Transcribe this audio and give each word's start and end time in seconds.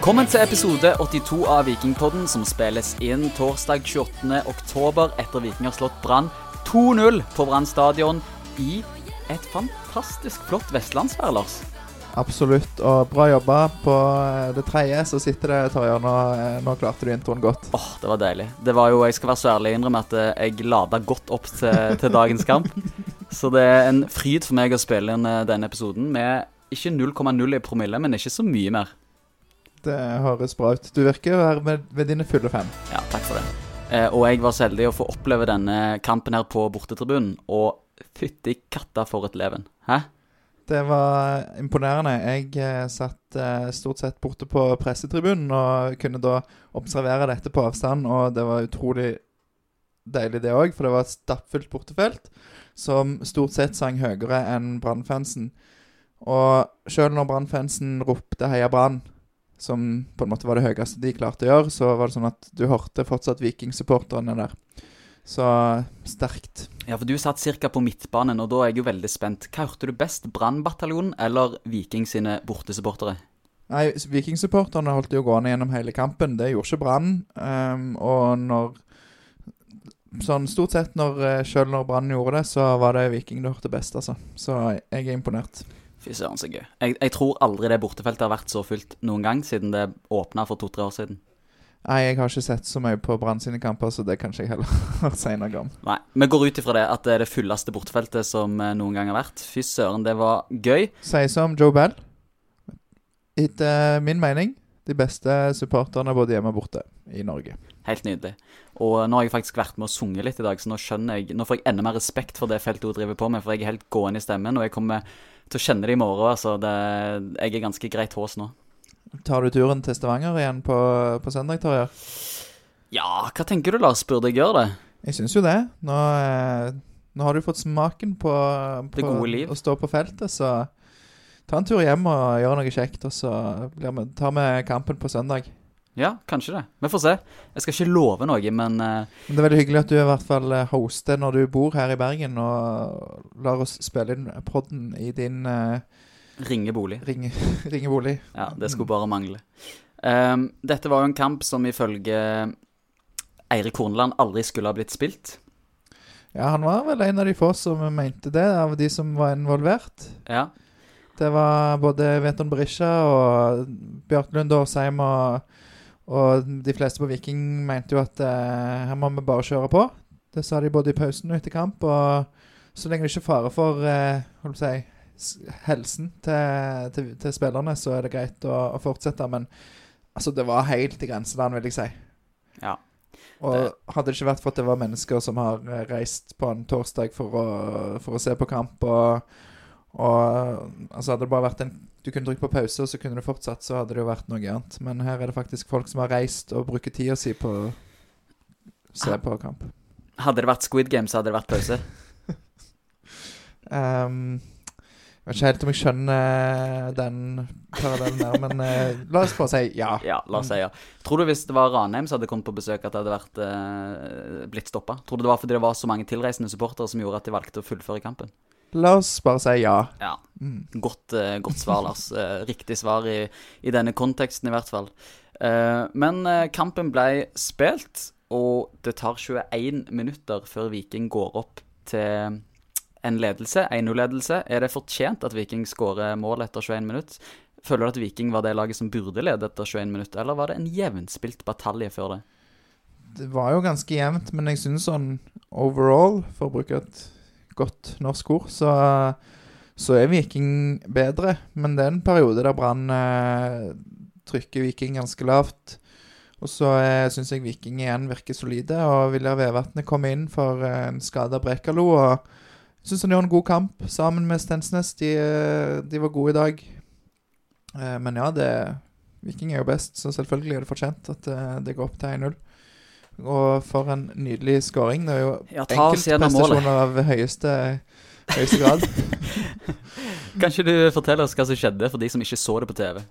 Velkommen 0.00 0.24
til 0.32 0.40
episode 0.40 0.90
82 0.96 1.42
av 1.52 1.66
Vikingpodden, 1.68 2.22
som 2.24 2.40
spilles 2.48 2.94
inn 3.04 3.26
torsdag 3.36 3.82
28. 3.84 4.38
oktober 4.48 5.10
etter 5.20 5.42
Viking 5.44 5.66
har 5.68 5.74
slått 5.76 5.98
Brann 6.00 6.30
2-0 6.70 7.18
på 7.36 7.44
Brann 7.44 7.66
stadion 7.68 8.22
i 8.56 8.78
et 9.28 9.48
fantastisk 9.52 10.46
flott 10.48 10.70
vestlandsvær, 10.72 11.34
Lars. 11.36 11.58
Absolutt, 12.16 12.80
og 12.80 13.10
bra 13.12 13.26
jobba. 13.28 13.58
På 13.82 13.96
eh, 14.22 14.54
det 14.56 14.64
tredje 14.70 15.02
så 15.10 15.20
sitter 15.20 15.52
det, 15.52 15.58
Tarjei. 15.74 15.98
Nå, 16.00 16.14
eh, 16.46 16.56
nå 16.64 16.74
klarte 16.80 17.04
du 17.04 17.12
introen 17.12 17.44
godt. 17.44 17.68
Åh, 17.76 17.90
det 18.00 18.08
var 18.14 18.22
deilig. 18.24 18.46
Det 18.64 18.76
var 18.80 18.94
jo, 18.94 19.02
Jeg 19.04 19.18
skal 19.18 19.34
være 19.34 19.42
så 19.42 19.50
ærlig 19.52 19.74
innrømme 19.76 20.00
at 20.00 20.16
eh, 20.16 20.30
jeg 20.46 20.64
lada 20.64 21.02
godt 21.12 21.34
opp 21.36 21.52
til, 21.52 22.00
til 22.00 22.16
dagens 22.16 22.48
kamp. 22.48 22.72
Så 23.36 23.52
det 23.52 23.68
er 23.68 23.90
en 23.92 24.00
fryd 24.08 24.48
for 24.48 24.56
meg 24.56 24.72
å 24.72 24.80
spille 24.80 25.12
inn 25.12 25.28
denne 25.44 25.68
episoden 25.68 26.08
med 26.16 26.48
ikke 26.72 26.96
0,0 26.96 27.60
i 27.60 27.60
promille, 27.62 28.00
men 28.00 28.16
ikke 28.16 28.32
så 28.32 28.42
mye 28.48 28.72
mer. 28.80 28.96
Det 29.84 29.98
høres 30.24 30.54
bra 30.58 30.74
ut. 30.76 30.90
Du 30.94 31.02
virker 31.06 31.36
å 31.36 31.42
være 31.42 31.64
med, 31.64 31.90
ved 31.96 32.10
dine 32.12 32.26
fulle 32.28 32.52
fem. 32.52 32.68
Ja, 32.92 33.00
takk 33.12 33.24
for 33.28 33.40
det. 33.40 33.44
Eh, 33.90 34.06
og 34.12 34.26
jeg 34.28 34.42
var 34.44 34.54
så 34.54 34.66
heldig 34.68 34.90
å 34.90 34.94
få 34.94 35.08
oppleve 35.10 35.48
denne 35.50 35.98
kampen 36.04 36.36
her 36.36 36.44
på 36.50 36.68
bortetribunen, 36.72 37.34
og 37.50 37.80
fytti 38.16 38.58
katta 38.72 39.06
for 39.08 39.26
et 39.26 39.38
leven. 39.38 39.66
Hæ? 39.88 40.02
Det 40.70 40.84
var 40.86 41.48
imponerende. 41.58 42.12
Jeg 42.22 42.52
eh, 42.62 42.84
satt 42.92 43.34
eh, 43.34 43.70
stort 43.74 44.02
sett 44.02 44.20
borte 44.22 44.46
på 44.46 44.68
pressetribunen 44.78 45.50
og 45.50 45.96
kunne 45.98 46.20
da 46.22 46.36
observere 46.78 47.26
dette 47.32 47.50
på 47.50 47.64
avstand, 47.66 48.06
og 48.06 48.36
det 48.36 48.46
var 48.46 48.68
utrolig 48.68 49.10
deilig 50.10 50.44
det 50.44 50.54
òg, 50.54 50.74
for 50.76 50.86
det 50.86 50.94
var 50.94 51.06
et 51.06 51.14
stappfullt 51.16 51.70
bortefelt 51.72 52.30
som 52.78 53.18
stort 53.26 53.56
sett 53.56 53.74
sang 53.78 53.98
høyere 54.00 54.44
enn 54.54 54.76
Brann-fansen. 54.82 55.50
Og 56.30 56.70
sjøl 56.90 57.12
når 57.16 57.26
Brann-fansen 57.26 57.98
ropte 58.06 58.46
'Heia 58.46 58.70
Brann', 58.70 59.02
som 59.60 60.06
på 60.16 60.26
en 60.26 60.32
måte 60.32 60.48
var 60.48 60.58
det 60.58 60.64
høyeste 60.64 61.02
de 61.02 61.12
klarte 61.16 61.46
å 61.46 61.50
gjøre, 61.50 61.72
så 61.74 61.92
var 61.98 62.08
det 62.08 62.16
sånn 62.16 62.30
at 62.30 62.50
du 62.56 62.66
hørte 62.70 63.06
fortsatt 63.08 63.42
Viking-supporterne 63.44 64.36
der. 64.38 64.54
Så 65.30 65.46
sterkt. 66.08 66.68
Ja, 66.88 66.96
for 66.96 67.06
du 67.06 67.14
satt 67.20 67.42
ca. 67.60 67.68
på 67.68 67.82
midtbanen, 67.84 68.40
og 68.40 68.50
da 68.50 68.64
er 68.64 68.72
jeg 68.72 68.80
jo 68.80 68.88
veldig 68.88 69.10
spent. 69.10 69.50
Hva 69.52 69.68
hørte 69.68 69.90
du 69.90 69.92
best, 69.94 70.30
Brannbataljonen 70.32 71.12
eller 71.20 71.58
Viking 71.68 72.06
sine 72.08 72.40
bortesupportere? 72.48 73.18
Nei, 73.70 73.90
Viking-supporterne 73.94 74.96
holdt 74.96 75.12
jo 75.14 75.22
gående 75.22 75.52
gjennom 75.52 75.74
hele 75.76 75.94
kampen. 75.94 76.34
Det 76.40 76.50
gjorde 76.50 76.72
ikke 76.72 76.82
Brann. 76.82 77.10
Um, 77.36 77.92
og 78.00 78.40
når 78.42 78.72
Sånn 80.26 80.48
stort 80.50 80.72
sett, 80.74 80.96
når, 80.98 81.20
Sjøl 81.46 81.68
selv 81.68 81.70
når 81.70 81.84
Brann 81.86 82.08
gjorde 82.10 82.40
det, 82.40 82.48
så 82.50 82.64
var 82.82 82.96
det 82.98 83.12
Viking 83.12 83.44
du 83.44 83.46
hørte 83.46 83.70
best, 83.70 83.94
altså. 83.94 84.16
Så 84.34 84.56
jeg 84.90 85.04
er 85.04 85.12
imponert. 85.14 85.60
Fy 86.00 86.14
søren, 86.16 86.38
så 86.40 86.48
gøy. 86.48 86.62
Jeg, 86.80 86.94
jeg 86.96 87.12
tror 87.12 87.34
aldri 87.44 87.68
det 87.68 87.80
bortefeltet 87.82 88.24
har 88.24 88.32
vært 88.32 88.52
så 88.52 88.62
fullt 88.64 88.96
noen 89.04 89.24
gang 89.26 89.42
siden 89.44 89.74
det 89.74 89.90
åpna 90.08 90.46
for 90.48 90.60
to-tre 90.60 90.86
år 90.86 90.94
siden. 90.96 91.18
Nei, 91.88 91.98
jeg 92.04 92.18
har 92.18 92.28
ikke 92.28 92.42
sett 92.44 92.68
så 92.68 92.80
mye 92.84 92.98
på 93.00 93.16
Brann 93.20 93.40
sine 93.40 93.56
kamper, 93.60 93.88
så 93.92 94.04
det 94.04 94.18
kan 94.20 94.34
ikke 94.34 94.44
jeg 94.44 94.50
heller 94.52 95.14
si 95.22 95.32
noe 95.40 95.62
om. 95.62 95.70
Nei, 95.88 95.96
Vi 96.12 96.28
går 96.32 96.46
ut 96.48 96.60
ifra 96.60 96.76
det 96.76 96.84
at 96.92 97.06
det 97.08 97.14
er 97.14 97.24
det 97.24 97.30
fulleste 97.30 97.72
bortefeltet 97.72 98.28
som 98.28 98.58
eh, 98.60 98.74
noen 98.76 98.96
gang 98.98 99.12
har 99.12 99.16
vært. 99.22 99.40
Fy 99.40 99.64
søren, 99.64 100.04
det 100.04 100.16
var 100.20 100.44
gøy. 100.52 100.90
Sies 101.04 101.36
som 101.36 101.56
Joe 101.56 101.72
Bell. 101.76 101.96
Etter 103.40 104.00
min 104.04 104.20
mening 104.20 104.52
de 104.88 104.96
beste 104.96 105.32
supporterne 105.56 106.12
både 106.16 106.36
hjemme 106.36 106.52
og 106.52 106.60
borte 106.60 106.84
i 107.16 107.24
Norge. 107.24 107.56
Helt 107.88 108.04
nydelig. 108.04 108.34
Og 108.76 108.96
nå 109.08 109.16
har 109.16 109.26
jeg 109.26 109.32
faktisk 109.32 109.58
vært 109.60 109.78
med 109.80 109.88
og 109.88 109.92
sunget 109.92 110.26
litt 110.26 110.40
i 110.40 110.44
dag, 110.44 110.60
så 110.60 110.70
nå 110.70 110.76
skjønner 110.80 111.20
jeg 111.20 111.36
Nå 111.36 111.46
får 111.48 111.60
jeg 111.60 111.66
enda 111.70 111.84
mer 111.84 111.96
respekt 111.96 112.40
for 112.40 112.50
det 112.50 112.60
feltet 112.62 112.84
hun 112.88 112.96
driver 112.96 113.16
på 113.18 113.30
med, 113.32 113.44
for 113.44 113.54
jeg 113.54 113.64
er 113.64 113.72
helt 113.72 113.86
gående 113.92 114.20
i 114.20 114.24
stemmen, 114.24 114.58
og 114.58 114.66
jeg 114.66 114.74
kommer 114.74 115.06
til 115.50 115.58
å 115.58 115.64
kjenne 115.64 115.88
det 115.88 115.96
i 115.96 116.00
morgen. 116.00 116.30
Altså, 116.34 116.56
det, 116.60 116.74
jeg 117.40 117.56
er 117.56 117.64
ganske 117.64 117.92
greit 117.92 118.16
hås 118.18 118.36
nå. 118.40 118.50
Tar 119.26 119.42
du 119.42 119.50
turen 119.50 119.80
til 119.82 119.96
Stavanger 119.96 120.36
igjen 120.38 120.60
på, 120.62 120.76
på 121.24 121.32
søndag, 121.34 121.62
Torjer? 121.64 121.90
Ja, 122.94 123.26
hva 123.26 123.46
tenker 123.46 123.74
du, 123.74 123.80
Lars? 123.82 124.04
Burde 124.06 124.30
jeg 124.30 124.38
gjøre 124.38 124.60
det? 124.60 124.68
Jeg 125.08 125.16
syns 125.16 125.34
jo 125.34 125.42
det. 125.42 125.56
Nå, 125.86 125.96
eh, 126.20 126.68
nå 127.16 127.26
har 127.26 127.34
du 127.34 127.42
fått 127.42 127.62
smaken 127.62 128.14
på, 128.20 128.34
på 128.92 129.14
å 129.14 129.58
stå 129.58 129.74
på 129.80 129.90
feltet, 129.90 130.30
så 130.30 130.68
ta 131.50 131.58
en 131.58 131.66
tur 131.66 131.82
hjem 131.82 132.06
og 132.06 132.42
gjør 132.42 132.60
noe 132.60 132.74
kjekt, 132.74 133.06
og 133.08 133.14
så 133.14 133.32
vi, 133.74 134.06
tar 134.18 134.36
vi 134.36 134.46
kampen 134.68 135.00
på 135.00 135.10
søndag. 135.10 135.48
Ja, 135.98 136.14
kanskje 136.30 136.54
det. 136.54 136.62
Vi 136.78 136.88
får 136.88 137.02
se. 137.02 137.12
Jeg 137.54 137.64
skal 137.64 137.74
ikke 137.74 137.90
love 137.90 138.28
noe, 138.28 138.52
men 138.54 138.78
uh, 138.78 139.24
det 139.26 139.34
er 139.34 139.46
veldig 139.46 139.58
hyggelig 139.58 139.80
at 139.82 139.90
du 139.90 139.96
i 139.98 140.06
hvert 140.06 140.26
fall 140.26 140.54
eh, 140.54 140.70
hoster 140.70 141.18
når 141.18 141.36
du 141.36 141.40
bor 141.50 141.74
her 141.74 141.90
i 141.90 141.98
Bergen, 141.98 142.38
og 142.38 143.26
lar 143.42 143.62
oss 143.64 143.74
spille 143.82 144.14
inn 144.14 144.28
podden 144.46 144.92
i 145.00 145.10
din 145.16 145.42
uh, 145.50 145.82
ringe 146.46 146.72
bolig. 146.76 147.00
ringe, 147.08 147.32
ringebolig. 147.74 148.20
Ja, 148.36 148.52
det 148.56 148.70
skulle 148.70 148.90
bare 148.90 149.10
mangle. 149.10 149.42
Um, 150.00 150.48
dette 150.62 150.88
var 150.88 151.02
jo 151.02 151.10
en 151.10 151.18
kamp 151.18 151.44
som 151.44 151.66
ifølge 151.68 152.16
Eirik 153.50 153.76
Horneland 153.82 154.14
aldri 154.22 154.46
skulle 154.46 154.70
ha 154.70 154.76
blitt 154.78 154.94
spilt. 154.94 155.40
Ja, 156.30 156.52
han 156.54 156.62
var 156.62 156.84
vel 156.86 157.02
en 157.02 157.18
av 157.18 157.26
de 157.26 157.34
få 157.34 157.50
som 157.58 157.82
mente 157.94 158.30
det, 158.30 158.46
av 158.46 158.76
de 158.78 158.86
som 158.88 159.10
var 159.18 159.34
involvert. 159.34 160.06
Ja. 160.30 160.52
Det 161.18 161.28
var 161.34 161.80
både 161.82 162.14
Veton 162.22 162.48
Berisha 162.48 162.90
og 163.04 163.66
Bjørklund 164.08 164.54
Årsheim 164.54 165.02
og, 165.04 165.42
og 166.10 166.46
de 166.66 166.74
fleste 166.74 166.98
på 167.02 167.06
Viking 167.10 167.40
mente 167.68 167.94
jo 167.94 168.00
at 168.02 168.18
eh, 168.24 168.86
her 168.90 168.98
må 168.98 169.12
vi 169.14 169.22
bare 169.26 169.44
kjøre 169.46 169.70
på. 169.70 169.84
Det 170.34 170.42
sa 170.46 170.58
de 170.62 170.70
både 170.74 170.90
i 170.90 170.96
pausen 170.98 171.30
og 171.30 171.36
etter 171.38 171.54
kamp. 171.54 171.82
Og 171.86 172.26
så 172.74 172.90
lenge 172.90 173.06
det 173.06 173.12
ikke 173.12 173.22
er 173.22 173.28
fare 173.28 173.50
for 173.54 173.82
eh, 173.86 174.52
si, 174.58 174.72
helsen 175.68 176.10
til, 176.24 176.90
til, 176.96 177.10
til 177.22 177.34
spillerne, 177.36 177.74
så 177.78 177.94
er 177.96 178.06
det 178.06 178.12
greit 178.14 178.46
å, 178.48 178.56
å 178.74 178.80
fortsette. 178.82 179.26
Men 179.30 179.46
altså, 180.16 180.32
det 180.34 180.46
var 180.48 180.66
helt 180.70 181.02
i 181.02 181.10
grenseland, 181.10 181.54
vil 181.58 181.70
jeg 181.70 181.76
si. 181.78 181.88
Ja. 182.62 182.76
Og 183.40 183.54
Det- 183.54 183.94
hadde 183.94 184.10
det 184.10 184.16
ikke 184.18 184.30
vært 184.32 184.42
for 184.42 184.52
at 184.52 184.58
det 184.60 184.66
var 184.66 184.80
mennesker 184.82 185.22
som 185.24 185.38
har 185.40 185.62
eh, 185.66 185.86
reist 185.90 186.34
på 186.40 186.50
en 186.50 186.66
torsdag 186.68 187.14
for 187.16 187.38
å, 187.38 187.46
for 188.02 188.18
å 188.18 188.22
se 188.22 188.34
på 188.38 188.50
kamp, 188.50 188.82
og, 188.84 189.22
og 189.94 190.90
altså 190.90 191.14
hadde 191.14 191.24
det 191.24 191.30
bare 191.32 191.46
vært 191.48 191.62
en 191.64 191.72
Du 192.02 192.10
kunne 192.10 192.24
trykke 192.24 192.40
på 192.46 192.52
pause, 192.54 192.80
og 192.82 192.88
så 192.88 192.96
kunne 193.00 193.20
du 193.20 193.24
fortsatt, 193.24 193.60
så 193.64 193.76
hadde 193.80 193.92
det 193.92 194.00
jo 194.00 194.08
vært 194.08 194.28
noe 194.32 194.40
annet. 194.40 194.78
Men 194.80 195.02
her 195.04 195.20
er 195.20 195.28
det 195.28 195.36
faktisk 195.36 195.68
folk 195.68 195.88
som 195.90 196.00
har 196.00 196.08
reist 196.14 196.54
og 196.56 196.66
bruker 196.70 196.94
tida 196.96 197.16
si 197.18 197.34
på 197.36 197.48
å 197.48 197.72
se 198.96 199.12
Ah. 199.12 199.18
på 199.20 199.36
kamp. 199.42 199.66
Hadde 200.20 200.40
det 200.42 200.48
vært 200.48 200.64
Squid 200.64 200.88
Game, 200.92 201.08
så 201.08 201.18
hadde 201.20 201.30
det 201.30 201.36
vært 201.36 201.52
pause. 201.52 201.76
um, 203.70 204.40
jeg 205.20 205.28
vet 205.28 205.36
ikke 205.36 205.46
helt 205.50 205.64
om 205.64 205.70
jeg 205.70 205.78
skjønner 205.78 206.94
den 206.96 207.18
parallellen 207.76 208.18
der, 208.18 208.38
men 208.42 208.62
uh, 208.64 209.02
la 209.12 209.22
oss 209.26 209.34
bare 209.36 209.52
si 209.52 209.60
ja. 209.78 209.92
Ja, 210.10 210.22
la 210.26 210.40
oss 210.40 210.48
si 210.50 210.56
ja. 210.58 210.70
Tror 211.06 211.20
du 211.20 211.28
hvis 211.28 211.44
det 211.46 211.54
var 211.54 211.70
Ranheim 211.74 212.08
som 212.08 212.16
hadde 212.18 212.28
kommet 212.30 212.48
på 212.48 212.56
besøk, 212.56 212.80
at 212.82 212.94
det 212.96 213.02
hadde 213.02 213.12
vært, 213.12 213.42
uh, 213.44 214.46
blitt 214.50 214.72
stoppa? 214.72 214.96
Tror 215.04 215.20
du 215.20 215.26
det 215.26 215.30
var 215.34 215.38
fordi 215.42 215.54
det 215.58 215.62
var 215.62 215.76
så 215.78 215.90
mange 215.90 216.08
tilreisende 216.08 216.50
supportere 216.50 216.88
som 216.90 217.00
gjorde 217.04 217.20
at 217.20 217.28
de 217.28 217.36
valgte 217.36 217.60
å 217.62 217.66
fullføre 217.68 218.02
kampen? 218.04 218.32
La 218.78 218.96
oss 219.00 219.12
bare 219.24 219.42
si 219.42 219.56
ja. 219.62 219.76
Ja. 220.00 220.14
Mm. 220.40 220.66
Godt, 220.72 221.12
eh, 221.12 221.38
godt 221.38 221.58
svar, 221.58 221.82
Lars. 221.82 222.12
Eh, 222.12 222.44
riktig 222.48 222.78
svar 222.78 223.06
i, 223.08 223.24
i 223.62 223.74
denne 223.74 223.92
konteksten, 223.92 224.48
i 224.48 224.54
hvert 224.54 224.70
fall. 224.70 224.88
Eh, 225.40 225.84
men 225.92 226.22
kampen 226.54 226.92
ble 226.94 227.26
spilt, 227.38 228.10
og 228.30 228.70
det 228.86 228.96
tar 229.00 229.18
21 229.18 229.90
minutter 229.90 230.46
før 230.46 230.70
Viking 230.72 231.10
går 231.10 231.36
opp 231.36 231.60
til 231.90 232.40
en 233.02 233.20
ledelse, 233.20 233.66
1-0-ledelse. 233.72 234.42
Er 234.46 234.62
det 234.62 234.72
fortjent 234.72 235.24
at 235.24 235.34
Viking 235.34 235.64
skårer 235.68 236.18
mål 236.20 236.44
etter 236.44 236.64
21 236.64 236.86
minutter? 236.86 237.30
Føler 237.64 237.88
du 237.88 237.92
at 237.92 238.00
Viking 238.00 238.32
var 238.32 238.44
det 238.44 238.54
laget 238.56 238.78
som 238.78 238.88
burde 238.92 239.24
lede 239.24 239.48
etter 239.48 239.68
21 239.68 239.92
minutter, 239.92 240.22
eller 240.22 240.36
var 240.38 240.48
det 240.48 240.60
en 240.60 240.68
jevnspilt 240.68 241.44
batalje 241.48 241.90
før 241.92 242.14
det? 242.14 242.20
Det 243.18 243.26
var 243.32 243.52
jo 243.52 243.64
ganske 243.64 243.96
jevnt, 243.96 244.30
men 244.32 244.52
jeg 244.52 244.62
syns 244.62 244.86
sånn 244.86 245.08
overall, 245.50 246.22
for 246.38 246.48
å 246.48 246.54
bruke 246.54 246.78
et 246.78 247.02
godt 247.60 247.94
norsk 248.02 248.32
ord, 248.34 248.48
så, 248.52 248.72
så 249.78 249.98
er 250.00 250.10
Viking 250.12 250.80
bedre. 250.88 251.36
Men 251.54 251.76
det 251.76 251.86
er 251.86 251.94
en 251.94 252.02
periode 252.04 252.44
der 252.44 252.56
Brann 252.56 252.90
eh, 252.94 253.70
trykker 254.28 254.66
Viking 254.66 254.98
ganske 255.00 255.28
lavt. 255.28 255.78
Og 256.40 256.48
så 256.48 256.72
eh, 256.80 257.06
syns 257.12 257.32
jeg 257.34 257.44
Viking 257.44 257.82
igjen 257.82 258.08
virker 258.10 258.36
solide, 258.36 258.78
og 258.88 259.12
Viljar 259.14 259.38
Vevatnet 259.38 259.88
kommer 259.88 260.14
inn 260.14 260.26
for 260.32 260.64
eh, 260.64 260.86
en 260.88 261.00
skada 261.04 261.40
Brekalo. 261.42 261.86
Og 261.96 262.30
syns 262.86 263.04
han 263.04 263.16
gjør 263.16 263.26
en 263.26 263.34
god 263.36 263.46
kamp 263.48 263.88
sammen 263.92 264.28
med 264.28 264.40
Stensnes. 264.40 264.94
De, 265.00 265.14
eh, 265.20 265.80
de 265.84 266.00
var 266.00 266.14
gode 266.14 266.32
i 266.32 266.38
dag. 266.38 266.62
Eh, 267.76 267.98
men 268.00 268.22
ja, 268.22 268.30
det 268.34 268.52
Viking 269.20 269.52
er 269.52 269.60
jo 269.60 269.68
best, 269.68 269.98
så 270.00 270.12
selvfølgelig 270.16 270.56
er 270.56 270.64
det 270.64 270.70
fortjent 270.70 271.10
at 271.12 271.28
eh, 271.28 271.58
det 271.64 271.76
går 271.76 271.90
opp 271.90 271.98
til 272.00 272.14
1-0. 272.16 272.38
Og 273.24 273.64
for 273.66 273.90
en 273.92 274.08
nydelig 274.14 274.62
scoring. 274.68 275.06
Det 275.08 275.16
er 275.16 275.22
jo 275.24 275.32
Ja, 275.52 275.66
enkeltprestasjoner 275.66 276.68
av 276.72 277.00
høyeste, 277.10 277.54
høyeste 278.34 278.60
grad. 278.62 278.84
Kan 280.40 280.52
ikke 280.52 280.66
du 280.66 280.74
fortelle 280.94 281.26
oss 281.26 281.34
hva 281.36 281.48
som 281.48 281.58
skjedde 281.58 281.90
for 281.90 282.00
de 282.00 282.08
som 282.12 282.22
ikke 282.22 282.38
så 282.38 282.60
det 282.62 282.70
på 282.70 282.78
TV? 282.78 283.02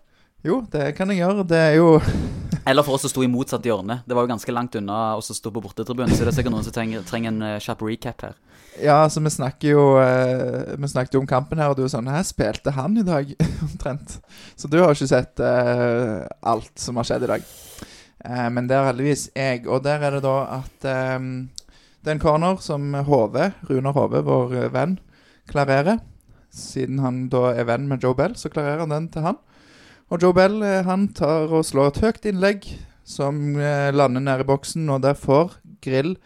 Jo, 0.46 0.62
det 0.72 0.94
kan 0.96 1.10
jeg 1.12 1.20
gjøre. 1.20 1.44
Det 1.48 1.58
er 1.60 1.74
jo 1.82 2.00
Eller 2.70 2.84
for 2.86 2.96
oss 2.96 3.04
som 3.06 3.12
sto 3.12 3.24
i 3.24 3.32
motsatt 3.32 3.66
hjørne. 3.66 4.02
Det 4.08 4.16
var 4.16 4.24
jo 4.24 4.32
ganske 4.32 4.54
langt 4.54 4.76
unna 4.80 5.18
oss 5.18 5.32
som 5.32 5.38
sto 5.38 5.52
på 5.52 5.62
bortetribunen, 5.64 6.12
så 6.14 6.24
det 6.24 6.34
er 6.34 6.38
sikkert 6.38 6.54
noen 6.54 6.66
som 6.68 6.76
trenger, 6.76 7.04
trenger 7.08 7.32
en 7.32 7.42
uh, 7.44 7.56
kjapp 7.64 7.82
recap 7.88 8.26
her. 8.28 8.38
Ja, 8.80 9.02
altså 9.04 9.20
vi 9.20 9.32
snakker 9.34 9.74
jo 9.74 9.82
eh, 10.00 10.76
Vi 10.80 10.88
snakket 10.88 11.18
jo 11.18 11.20
om 11.24 11.28
kampen 11.28 11.60
her, 11.60 11.72
og 11.72 11.76
du 11.76 11.82
er 11.84 11.90
sånn 11.92 12.08
Her 12.08 12.22
spilte 12.24 12.72
han 12.72 12.94
i 13.02 13.04
dag, 13.04 13.32
omtrent. 13.66 14.20
Så 14.56 14.70
du 14.72 14.78
har 14.80 14.94
ikke 14.94 15.10
sett 15.10 15.42
eh, 15.44 16.22
alt 16.48 16.72
som 16.80 17.00
har 17.00 17.10
skjedd 17.10 17.26
i 17.28 17.32
dag. 17.34 17.50
Eh, 18.26 18.48
men 18.54 18.68
det 18.70 18.78
er 18.78 18.90
heldigvis 18.90 19.30
jeg. 19.36 19.66
Og 19.68 19.84
der 19.86 20.04
er 20.06 20.18
det 20.18 20.24
da 20.26 20.38
at 20.60 20.88
eh, 20.90 21.20
det 22.00 22.12
er 22.12 22.16
en 22.16 22.24
corner 22.24 22.62
som 22.64 22.94
Hove, 23.08 23.52
Runar 23.70 23.96
Hove, 23.98 24.24
vår 24.28 24.56
eh, 24.56 24.72
venn, 24.74 24.98
klarerer. 25.50 26.02
Siden 26.50 27.02
han 27.04 27.28
da 27.30 27.52
er 27.54 27.68
venn 27.70 27.88
med 27.90 28.04
Joe 28.04 28.18
Bell, 28.18 28.36
så 28.40 28.50
klarerer 28.50 28.86
han 28.86 28.96
den 28.96 29.10
til 29.14 29.28
han. 29.28 29.40
Og 30.10 30.22
Joe 30.24 30.34
Bell 30.34 30.62
eh, 30.66 30.82
han 30.88 31.10
tar 31.14 31.52
og 31.54 31.68
slår 31.68 31.94
et 31.94 32.02
høyt 32.06 32.30
innlegg 32.32 32.66
som 33.06 33.56
eh, 33.58 33.90
lander 33.94 34.24
nede 34.24 34.46
i 34.46 34.50
boksen, 34.50 34.90
og 34.90 35.04
der 35.06 35.18
får 35.18 35.60
Grill 35.84 36.18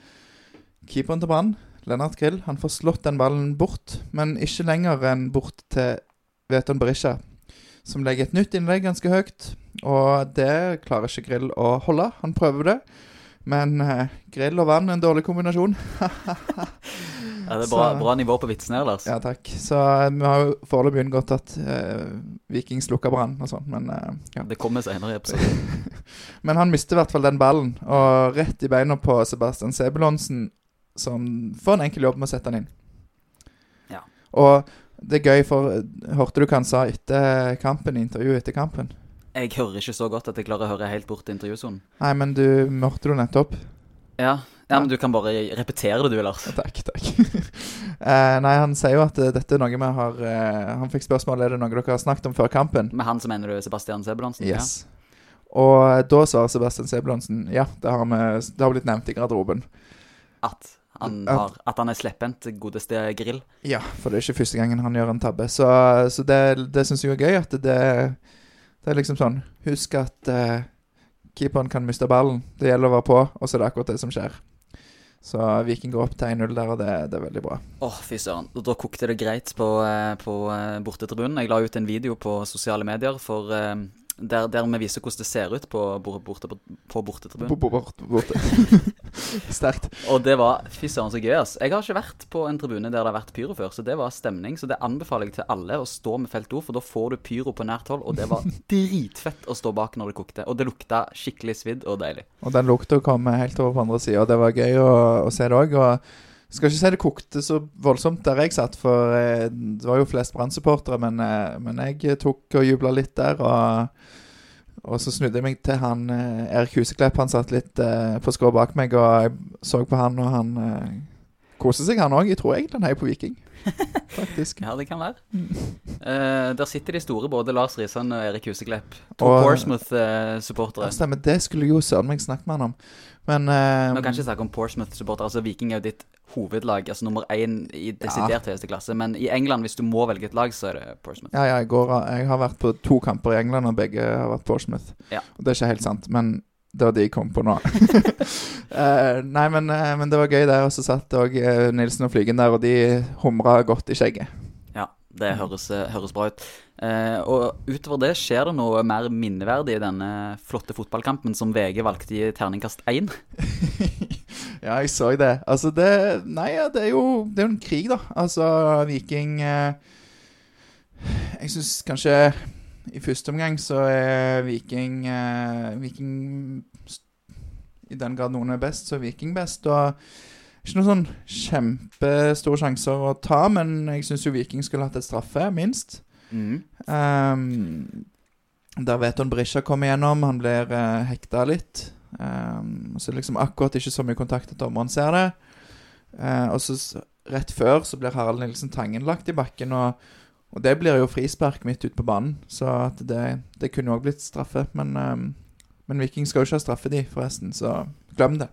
keeperen 0.90 1.22
til 1.22 1.30
Brann 1.30 1.54
Lennart 1.90 2.16
Grill 2.20 2.42
han 2.46 2.60
får 2.60 2.72
slått 2.78 3.04
den 3.08 3.20
ballen 3.20 3.54
bort, 3.60 4.00
men 4.16 4.38
ikke 4.42 4.66
lenger 4.68 5.04
enn 5.12 5.28
bort 5.36 5.66
til 5.74 6.00
Veton 6.52 6.80
Berisha, 6.80 7.18
som 7.84 8.04
legger 8.06 8.28
et 8.30 8.34
nytt 8.38 8.54
innlegg 8.56 8.86
ganske 8.86 9.10
høyt. 9.12 9.54
Og 9.84 10.30
det 10.38 10.84
klarer 10.86 11.10
ikke 11.12 11.26
Grill 11.28 11.50
å 11.60 11.74
holde. 11.84 12.10
Han 12.22 12.34
prøver 12.38 12.70
det, 12.70 12.78
men 13.50 13.76
eh, 13.84 14.08
grill 14.32 14.62
og 14.64 14.70
vann 14.70 14.88
er 14.90 14.96
en 14.98 15.04
dårlig 15.04 15.26
kombinasjon. 15.28 15.76
Ja, 17.44 17.58
det 17.60 17.66
er 17.66 17.72
bra, 17.74 17.86
Så- 17.92 18.00
bra 18.00 18.14
nivå 18.16 18.38
på 18.40 18.48
vitsene 18.48 18.78
her, 18.78 18.86
Lars. 18.88 19.04
ja, 19.06 19.18
takk. 19.20 19.50
Så 19.60 19.76
eh, 19.76 20.10
vi 20.16 20.24
har 20.24 20.44
jo 20.46 20.54
foreløpig 20.64 21.02
unngått 21.04 21.34
at 21.36 21.52
eh, 21.60 22.06
Viking 22.56 22.80
slukker 22.82 23.12
brann 23.12 23.34
og 23.44 23.50
sånn, 23.52 23.66
men 23.68 23.90
eh, 23.92 24.14
ja. 24.38 24.46
Det 24.48 24.56
kommer 24.62 24.80
senere 24.86 25.12
i 25.12 25.18
episoden. 25.20 25.84
Men 26.48 26.56
han 26.60 26.72
mister 26.72 26.96
i 26.96 27.02
hvert 27.02 27.12
fall 27.12 27.26
den 27.28 27.38
ballen, 27.42 27.74
og 27.84 28.40
rett 28.40 28.64
i 28.64 28.70
beina 28.72 28.96
på 28.96 29.18
Sebastian 29.28 29.76
Sebulonsen, 29.76 30.46
som 30.96 31.28
får 31.60 31.74
en 31.82 31.86
enkel 31.90 32.08
jobb 32.08 32.18
med 32.22 32.30
å 32.30 32.32
sette 32.32 32.48
den 32.48 32.62
inn. 32.62 32.70
Ja. 33.92 34.06
Og 34.40 34.64
det 35.10 35.20
er 35.20 35.30
gøy, 35.30 35.46
for 35.48 35.72
eh, 35.76 36.16
hørte 36.18 36.42
du 36.42 36.48
hva 36.48 36.60
han 36.60 36.68
sa 36.68 36.86
etter 36.90 37.58
kampen, 37.62 38.00
intervjuet 38.00 38.42
etter 38.42 38.56
kampen? 38.56 38.92
Jeg 39.34 39.50
hører 39.56 39.80
ikke 39.82 39.96
så 39.98 40.08
godt 40.14 40.30
at 40.30 40.38
jeg 40.38 40.46
klarer 40.46 40.68
å 40.68 40.76
høre 40.76 40.90
helt 40.92 41.08
bort 41.10 41.26
til 41.26 41.36
intervjusonen. 41.38 41.80
Nei, 42.04 42.12
men 42.20 42.36
du 42.38 42.46
hørte 42.84 43.10
det 43.10 43.18
nettopp. 43.18 43.56
Ja. 44.22 44.38
ja, 44.70 44.78
men 44.78 44.90
du 44.92 44.94
kan 45.02 45.14
bare 45.14 45.32
repetere 45.58 46.06
det, 46.06 46.12
du, 46.14 46.22
Lars. 46.22 46.46
Takk, 46.54 46.84
takk. 46.86 47.08
eh, 48.14 48.38
nei, 48.46 48.54
han 48.62 48.76
sier 48.78 49.00
jo 49.00 49.06
at 49.08 49.18
eh, 49.18 49.34
dette 49.34 49.58
er 49.58 49.64
noe 49.64 49.74
vi 49.74 49.90
har 49.98 50.22
eh, 50.22 50.74
Han 50.84 50.92
fikk 50.94 51.08
spørsmål 51.08 51.42
er 51.42 51.56
det 51.56 51.62
noe 51.64 51.74
dere 51.74 51.96
har 51.96 52.02
snakket 52.02 52.30
om 52.30 52.38
før 52.38 52.52
kampen. 52.54 52.94
Med 52.94 53.10
han 53.10 53.22
så 53.24 53.32
mener 53.32 53.50
du 53.50 53.66
Sebastian 53.66 54.06
Sebulonsen? 54.06 54.46
Yes. 54.46 54.84
Og 55.50 55.80
eh, 55.88 56.04
da 56.10 56.22
svarer 56.30 56.54
Sebastian 56.54 56.90
Sebulonsen 56.92 57.48
ja, 57.54 57.66
det 57.82 57.90
har, 57.90 58.06
vi, 58.06 58.22
det 58.54 58.66
har 58.66 58.74
blitt 58.76 58.90
nevnt 58.90 59.10
i 59.10 59.18
garderoben. 59.18 59.66
At 60.46 60.76
han, 61.04 61.18
har, 61.28 61.54
at 61.70 61.78
han 61.84 61.90
er 61.94 61.98
slepphendt, 62.00 62.48
godeste 62.60 63.02
Grill. 63.20 63.42
Ja, 63.68 63.80
for 64.02 64.10
det 64.10 64.20
er 64.22 64.26
ikke 64.28 64.40
første 64.42 64.58
gangen 64.62 64.80
han 64.84 64.96
gjør 64.98 65.12
en 65.14 65.20
tabbe. 65.24 65.48
Så, 65.52 65.68
så 66.16 66.26
det, 66.28 66.40
det 66.74 66.86
syns 66.90 67.04
jeg 67.06 67.14
er 67.18 67.22
gøy. 67.24 67.38
At 67.42 67.52
det, 67.52 67.78
det 68.84 68.92
er 68.94 68.98
liksom 69.00 69.20
sånn 69.20 69.42
Husk 69.68 69.94
at 69.96 70.32
uh, 70.32 70.64
keeperen 71.40 71.70
kan 71.72 71.86
miste 71.88 72.08
ballen. 72.12 72.42
Det 72.60 72.68
gjelder 72.74 72.90
å 72.90 72.96
være 72.98 73.08
på, 73.08 73.20
og 73.40 73.48
så 73.48 73.56
er 73.58 73.64
det 73.64 73.70
akkurat 73.72 73.94
det 73.94 74.00
som 74.02 74.12
skjer. 74.14 74.34
Så 75.24 75.40
Viking 75.64 75.94
går 75.94 76.04
opp 76.04 76.16
til 76.20 76.28
1-0 76.36 76.52
der, 76.52 76.68
og 76.74 76.82
det, 76.82 76.88
det 77.14 77.16
er 77.16 77.24
veldig 77.30 77.44
bra. 77.46 77.56
Åh, 77.88 78.00
fy 78.04 78.18
søren. 78.20 78.50
Da- 78.52 78.64
Da 78.68 78.74
kokte 78.76 79.08
det 79.08 79.16
greit 79.22 79.54
på, 79.56 79.68
eh, 79.88 80.16
på 80.20 80.34
eh, 80.52 80.80
bortetribunen. 80.84 81.40
Jeg 81.40 81.48
la 81.50 81.62
ut 81.64 81.78
en 81.80 81.88
video 81.88 82.18
på 82.20 82.42
sosiale 82.50 82.84
medier 82.84 83.16
for 83.24 83.48
eh, 83.56 83.72
der, 84.30 84.48
der 84.52 84.66
vi 84.72 84.80
viser 84.86 85.04
hvordan 85.04 85.20
det 85.22 85.28
ser 85.28 85.54
ut 85.54 85.66
på, 85.72 85.82
borte, 86.04 86.48
på, 86.50 86.58
på 86.92 87.02
bortetribunen. 87.06 87.50
På, 87.52 87.58
bo- 87.60 87.70
bort- 87.74 88.04
Borte. 88.08 88.40
Sterkt. 89.54 89.90
Og 90.12 90.24
det 90.26 90.36
var 90.40 90.66
fy 90.74 90.88
søren 90.92 91.12
så 91.14 91.20
gøy, 91.22 91.34
ass. 91.38 91.56
Jeg 91.62 91.72
har 91.74 91.84
ikke 91.84 91.96
vært 91.98 92.26
på 92.34 92.44
en 92.50 92.58
tribune 92.62 92.90
der 92.90 92.96
det 93.04 93.10
har 93.12 93.16
vært 93.18 93.34
pyro 93.36 93.56
før, 93.58 93.72
så 93.76 93.86
det 93.86 93.96
var 94.00 94.14
stemning. 94.16 94.58
Så 94.60 94.70
det 94.70 94.80
anbefaler 94.84 95.30
jeg 95.30 95.38
til 95.40 95.48
alle 95.54 95.78
å 95.82 95.88
stå 95.90 96.18
med 96.24 96.32
felt 96.34 96.54
O, 96.54 96.62
for 96.66 96.78
da 96.78 96.84
får 96.84 97.16
du 97.16 97.22
pyro 97.30 97.54
på 97.56 97.68
nært 97.68 97.92
hold, 97.94 98.06
og 98.08 98.18
det 98.20 98.28
var 98.32 98.46
dritfett 98.74 99.48
å 99.52 99.58
stå 99.58 99.74
bak 99.76 99.98
når 100.00 100.12
det 100.14 100.18
kokte. 100.20 100.48
Og 100.50 100.58
det 100.60 100.68
lukta 100.70 101.06
skikkelig 101.18 101.58
svidd 101.62 101.88
og 101.90 102.00
deilig. 102.04 102.26
Og 102.44 102.54
den 102.56 102.70
lukta 102.70 103.00
kom 103.04 103.30
helt 103.34 103.60
over 103.64 103.76
på 103.80 103.86
andre 103.88 104.02
sida, 104.04 104.24
og 104.26 104.30
det 104.32 104.40
var 104.42 104.56
gøy 104.58 104.80
å, 104.82 104.92
å 105.28 105.34
se 105.34 105.50
det 105.50 105.60
òg. 105.64 105.78
Og 105.80 106.14
skal 106.54 106.70
ikke 106.70 106.80
si 106.80 106.90
det 106.94 107.02
kokte 107.02 107.42
så 107.42 107.56
voldsomt 107.82 108.22
der 108.26 108.44
jeg 108.44 108.54
satt, 108.54 108.76
for 108.78 109.16
eh, 109.18 109.48
det 109.50 109.88
var 109.90 109.98
jo 110.02 110.10
flest 110.10 110.36
Brann-supportere, 110.36 111.00
men, 111.02 111.18
eh, 111.24 111.56
men 111.64 111.82
jeg 111.82 112.20
tok 112.22 112.60
og 112.60 112.68
jubla 112.68 112.94
litt 112.94 113.16
der. 113.18 113.42
og 113.42 114.22
og 114.84 115.00
så 115.00 115.14
snudde 115.16 115.40
jeg 115.40 115.46
meg 115.46 115.62
til 115.64 115.78
han 115.80 116.10
eh, 116.12 116.58
Erik 116.60 116.74
Huseklepp. 116.76 117.16
Han 117.16 117.30
satt 117.32 117.54
litt 117.56 117.80
på 117.80 118.34
skrå 118.36 118.50
bak 118.52 118.74
meg, 118.76 118.92
og 119.00 119.24
jeg 119.24 119.32
så 119.64 119.80
på 119.88 119.96
han, 119.96 120.20
og 120.20 120.28
han 120.34 120.50
koser 121.64 121.88
seg, 121.88 122.02
han 122.04 122.14
òg. 122.14 122.28
Jeg 122.28 122.42
tror 122.42 122.58
egentlig 122.58 122.82
han 122.82 122.88
heier 122.90 123.00
på 123.00 123.08
Viking, 123.08 123.38
faktisk. 124.20 124.60
Ja, 124.60 124.76
det 124.76 124.90
kan 124.90 125.00
være. 125.00 125.16
Uh, 126.04 126.52
der 126.60 126.68
sitter 126.68 126.98
de 126.98 127.04
store, 127.06 127.32
både 127.32 127.56
Lars 127.56 127.78
Risan 127.80 128.12
og 128.12 128.26
Erik 128.28 128.50
Huseklepp. 128.52 128.98
To. 129.16 129.32
Ja, 130.84 130.92
stemmer. 130.92 131.22
Det 131.24 131.40
skulle 131.48 131.72
jo 131.72 131.80
søren 131.80 132.12
meg 132.12 132.22
snakket 132.22 132.50
med 132.50 132.60
han 132.60 132.74
om. 132.74 132.76
Men 133.30 133.48
uh, 133.48 133.96
Nå 133.96 134.04
kan 134.04 134.12
jeg 134.12 134.20
ikke 134.20 134.28
snakke 134.28 134.44
om 134.44 134.52
Portsmouth-supportere. 134.52 135.32
Altså, 135.32 135.46
Viking 135.46 135.72
er 135.72 135.80
jo 135.80 135.88
ditt 135.88 136.04
hovedlag, 136.34 136.88
altså 136.90 137.06
nummer 137.06 137.28
én 137.34 137.60
i 137.76 137.92
desidert 137.92 138.48
høyeste 138.50 138.68
klasse. 138.70 138.96
Men 138.98 139.16
i 139.20 139.28
England, 139.34 139.66
hvis 139.66 139.78
du 139.80 139.84
må 139.86 140.08
velge 140.10 140.30
et 140.30 140.38
lag, 140.38 140.54
så 140.56 140.72
er 140.72 140.80
det 140.80 140.96
Portsmouth. 141.06 141.36
Ja, 141.36 141.44
ja, 141.46 141.60
jeg, 141.62 141.70
går, 141.74 141.94
jeg 142.10 142.28
har 142.32 142.42
vært 142.42 142.58
på 142.62 142.74
to 142.86 143.00
kamper 143.04 143.36
i 143.36 143.42
England, 143.44 143.70
og 143.70 143.78
begge 143.78 144.02
har 144.02 144.32
vært 144.34 144.48
Portsmouth. 144.48 144.96
Ja. 145.14 145.22
Og 145.38 145.44
det 145.44 145.54
er 145.54 145.60
ikke 145.60 145.74
helt 145.76 145.86
sant, 145.86 146.10
men 146.14 146.36
det 146.74 146.88
var 146.88 146.96
de 146.96 147.06
jeg 147.06 147.14
kom 147.14 147.30
på 147.34 147.44
nå. 147.46 147.54
uh, 147.54 149.20
nei, 149.38 149.46
men, 149.54 149.70
eh, 149.70 149.92
men 150.00 150.10
det 150.10 150.18
var 150.18 150.32
gøy 150.32 150.48
der, 150.50 150.64
og 150.66 150.74
så 150.74 150.86
satt 150.86 151.14
òg 151.20 151.36
uh, 151.38 151.68
Nilsen 151.76 152.08
og 152.08 152.14
Flygen 152.16 152.42
der, 152.42 152.56
og 152.56 152.64
de 152.64 153.04
humra 153.22 153.60
godt 153.68 153.94
i 153.94 153.98
skjegget. 153.98 154.32
Det 155.14 155.36
høres, 155.38 155.68
eh, 155.72 155.90
høres 155.94 156.14
bra 156.16 156.28
ut. 156.32 156.44
Eh, 156.82 157.20
og 157.30 157.70
utover 157.70 158.00
det, 158.02 158.14
skjer 158.18 158.50
det 158.50 158.56
noe 158.58 158.82
mer 158.88 159.10
minneverdig 159.14 159.78
i 159.78 159.84
denne 159.84 160.10
flotte 160.42 160.74
fotballkampen 160.74 161.36
som 161.38 161.54
VG 161.54 161.84
valgte 161.86 162.18
i 162.18 162.32
terningkast 162.34 162.82
én? 162.90 163.12
ja, 164.66 164.80
jeg 164.82 164.90
så 164.90 165.12
det. 165.20 165.36
Altså, 165.46 165.70
det 165.70 166.26
Nei, 166.26 166.56
ja, 166.56 166.66
det 166.74 166.88
er 166.88 166.92
jo 166.96 167.28
Det 167.30 167.44
er 167.44 167.48
jo 167.48 167.54
en 167.54 167.62
krig, 167.62 167.92
da. 167.94 168.00
Altså, 168.18 168.48
Viking 168.90 169.38
eh, 169.42 169.74
Jeg 171.44 171.54
syns 171.54 171.76
kanskje 171.86 172.18
i 172.92 173.00
første 173.00 173.32
omgang 173.32 173.56
så 173.62 173.80
er 173.88 174.42
Viking 174.44 175.06
eh, 175.08 175.70
Viking 175.80 176.64
I 177.92 177.96
den 178.00 178.18
grad 178.18 178.34
noen 178.34 178.52
er 178.56 178.60
best, 178.60 178.90
så 178.90 178.98
er 178.98 179.06
Viking 179.06 179.36
best. 179.36 179.68
Og 179.68 179.94
ikke 180.64 180.80
noen 180.80 180.88
sånn 180.88 181.08
kjempestore 181.28 182.62
sjanser 182.62 183.02
å 183.04 183.12
ta, 183.20 183.42
men 183.52 183.82
jeg 183.92 184.06
syns 184.08 184.24
jo 184.24 184.32
Viking 184.32 184.64
skulle 184.64 184.88
hatt 184.88 184.96
et 184.96 185.06
straffe, 185.06 185.50
minst. 185.52 186.00
Mm. 186.32 186.64
Um, 186.88 188.06
der 188.80 189.02
Veton 189.02 189.30
Brisja 189.30 189.62
kommer 189.62 189.90
igjennom. 189.90 190.24
Han 190.24 190.40
blir 190.40 190.72
uh, 190.72 191.04
hekta 191.10 191.44
litt. 191.50 191.90
Um, 192.16 192.96
så 192.98 193.12
liksom 193.12 193.38
akkurat 193.42 193.76
ikke 193.76 193.92
så 193.92 194.06
mye 194.08 194.18
kontakt 194.18 194.56
at 194.56 194.62
dommeren 194.62 194.92
ser 194.92 195.12
det. 195.12 195.28
Uh, 196.16 196.56
og 196.56 196.64
så 196.64 197.04
rett 197.34 197.52
før 197.52 197.84
så 197.88 198.00
blir 198.00 198.16
Harald 198.16 198.40
Nilsen 198.40 198.72
Tangen 198.72 199.06
lagt 199.08 199.30
i 199.32 199.36
bakken, 199.36 199.72
og, 199.76 200.00
og 200.54 200.64
det 200.64 200.76
blir 200.80 201.00
jo 201.00 201.12
frispark 201.12 201.64
midt 201.68 201.84
ute 201.84 201.96
på 201.98 202.08
banen. 202.08 202.38
Så 202.48 202.72
at 202.88 203.04
det, 203.04 203.44
det 203.60 203.74
kunne 203.76 203.92
òg 203.92 204.08
blitt 204.08 204.24
straffe. 204.24 204.70
Men, 204.72 204.96
um, 204.96 205.30
men 205.92 206.08
Viking 206.08 206.24
skal 206.30 206.42
jo 206.44 206.54
ikke 206.54 206.62
ha 206.62 206.68
straffe, 206.70 206.94
de, 206.94 207.04
forresten. 207.12 207.52
Så 207.52 207.82
glem 208.16 208.40
det. 208.40 208.48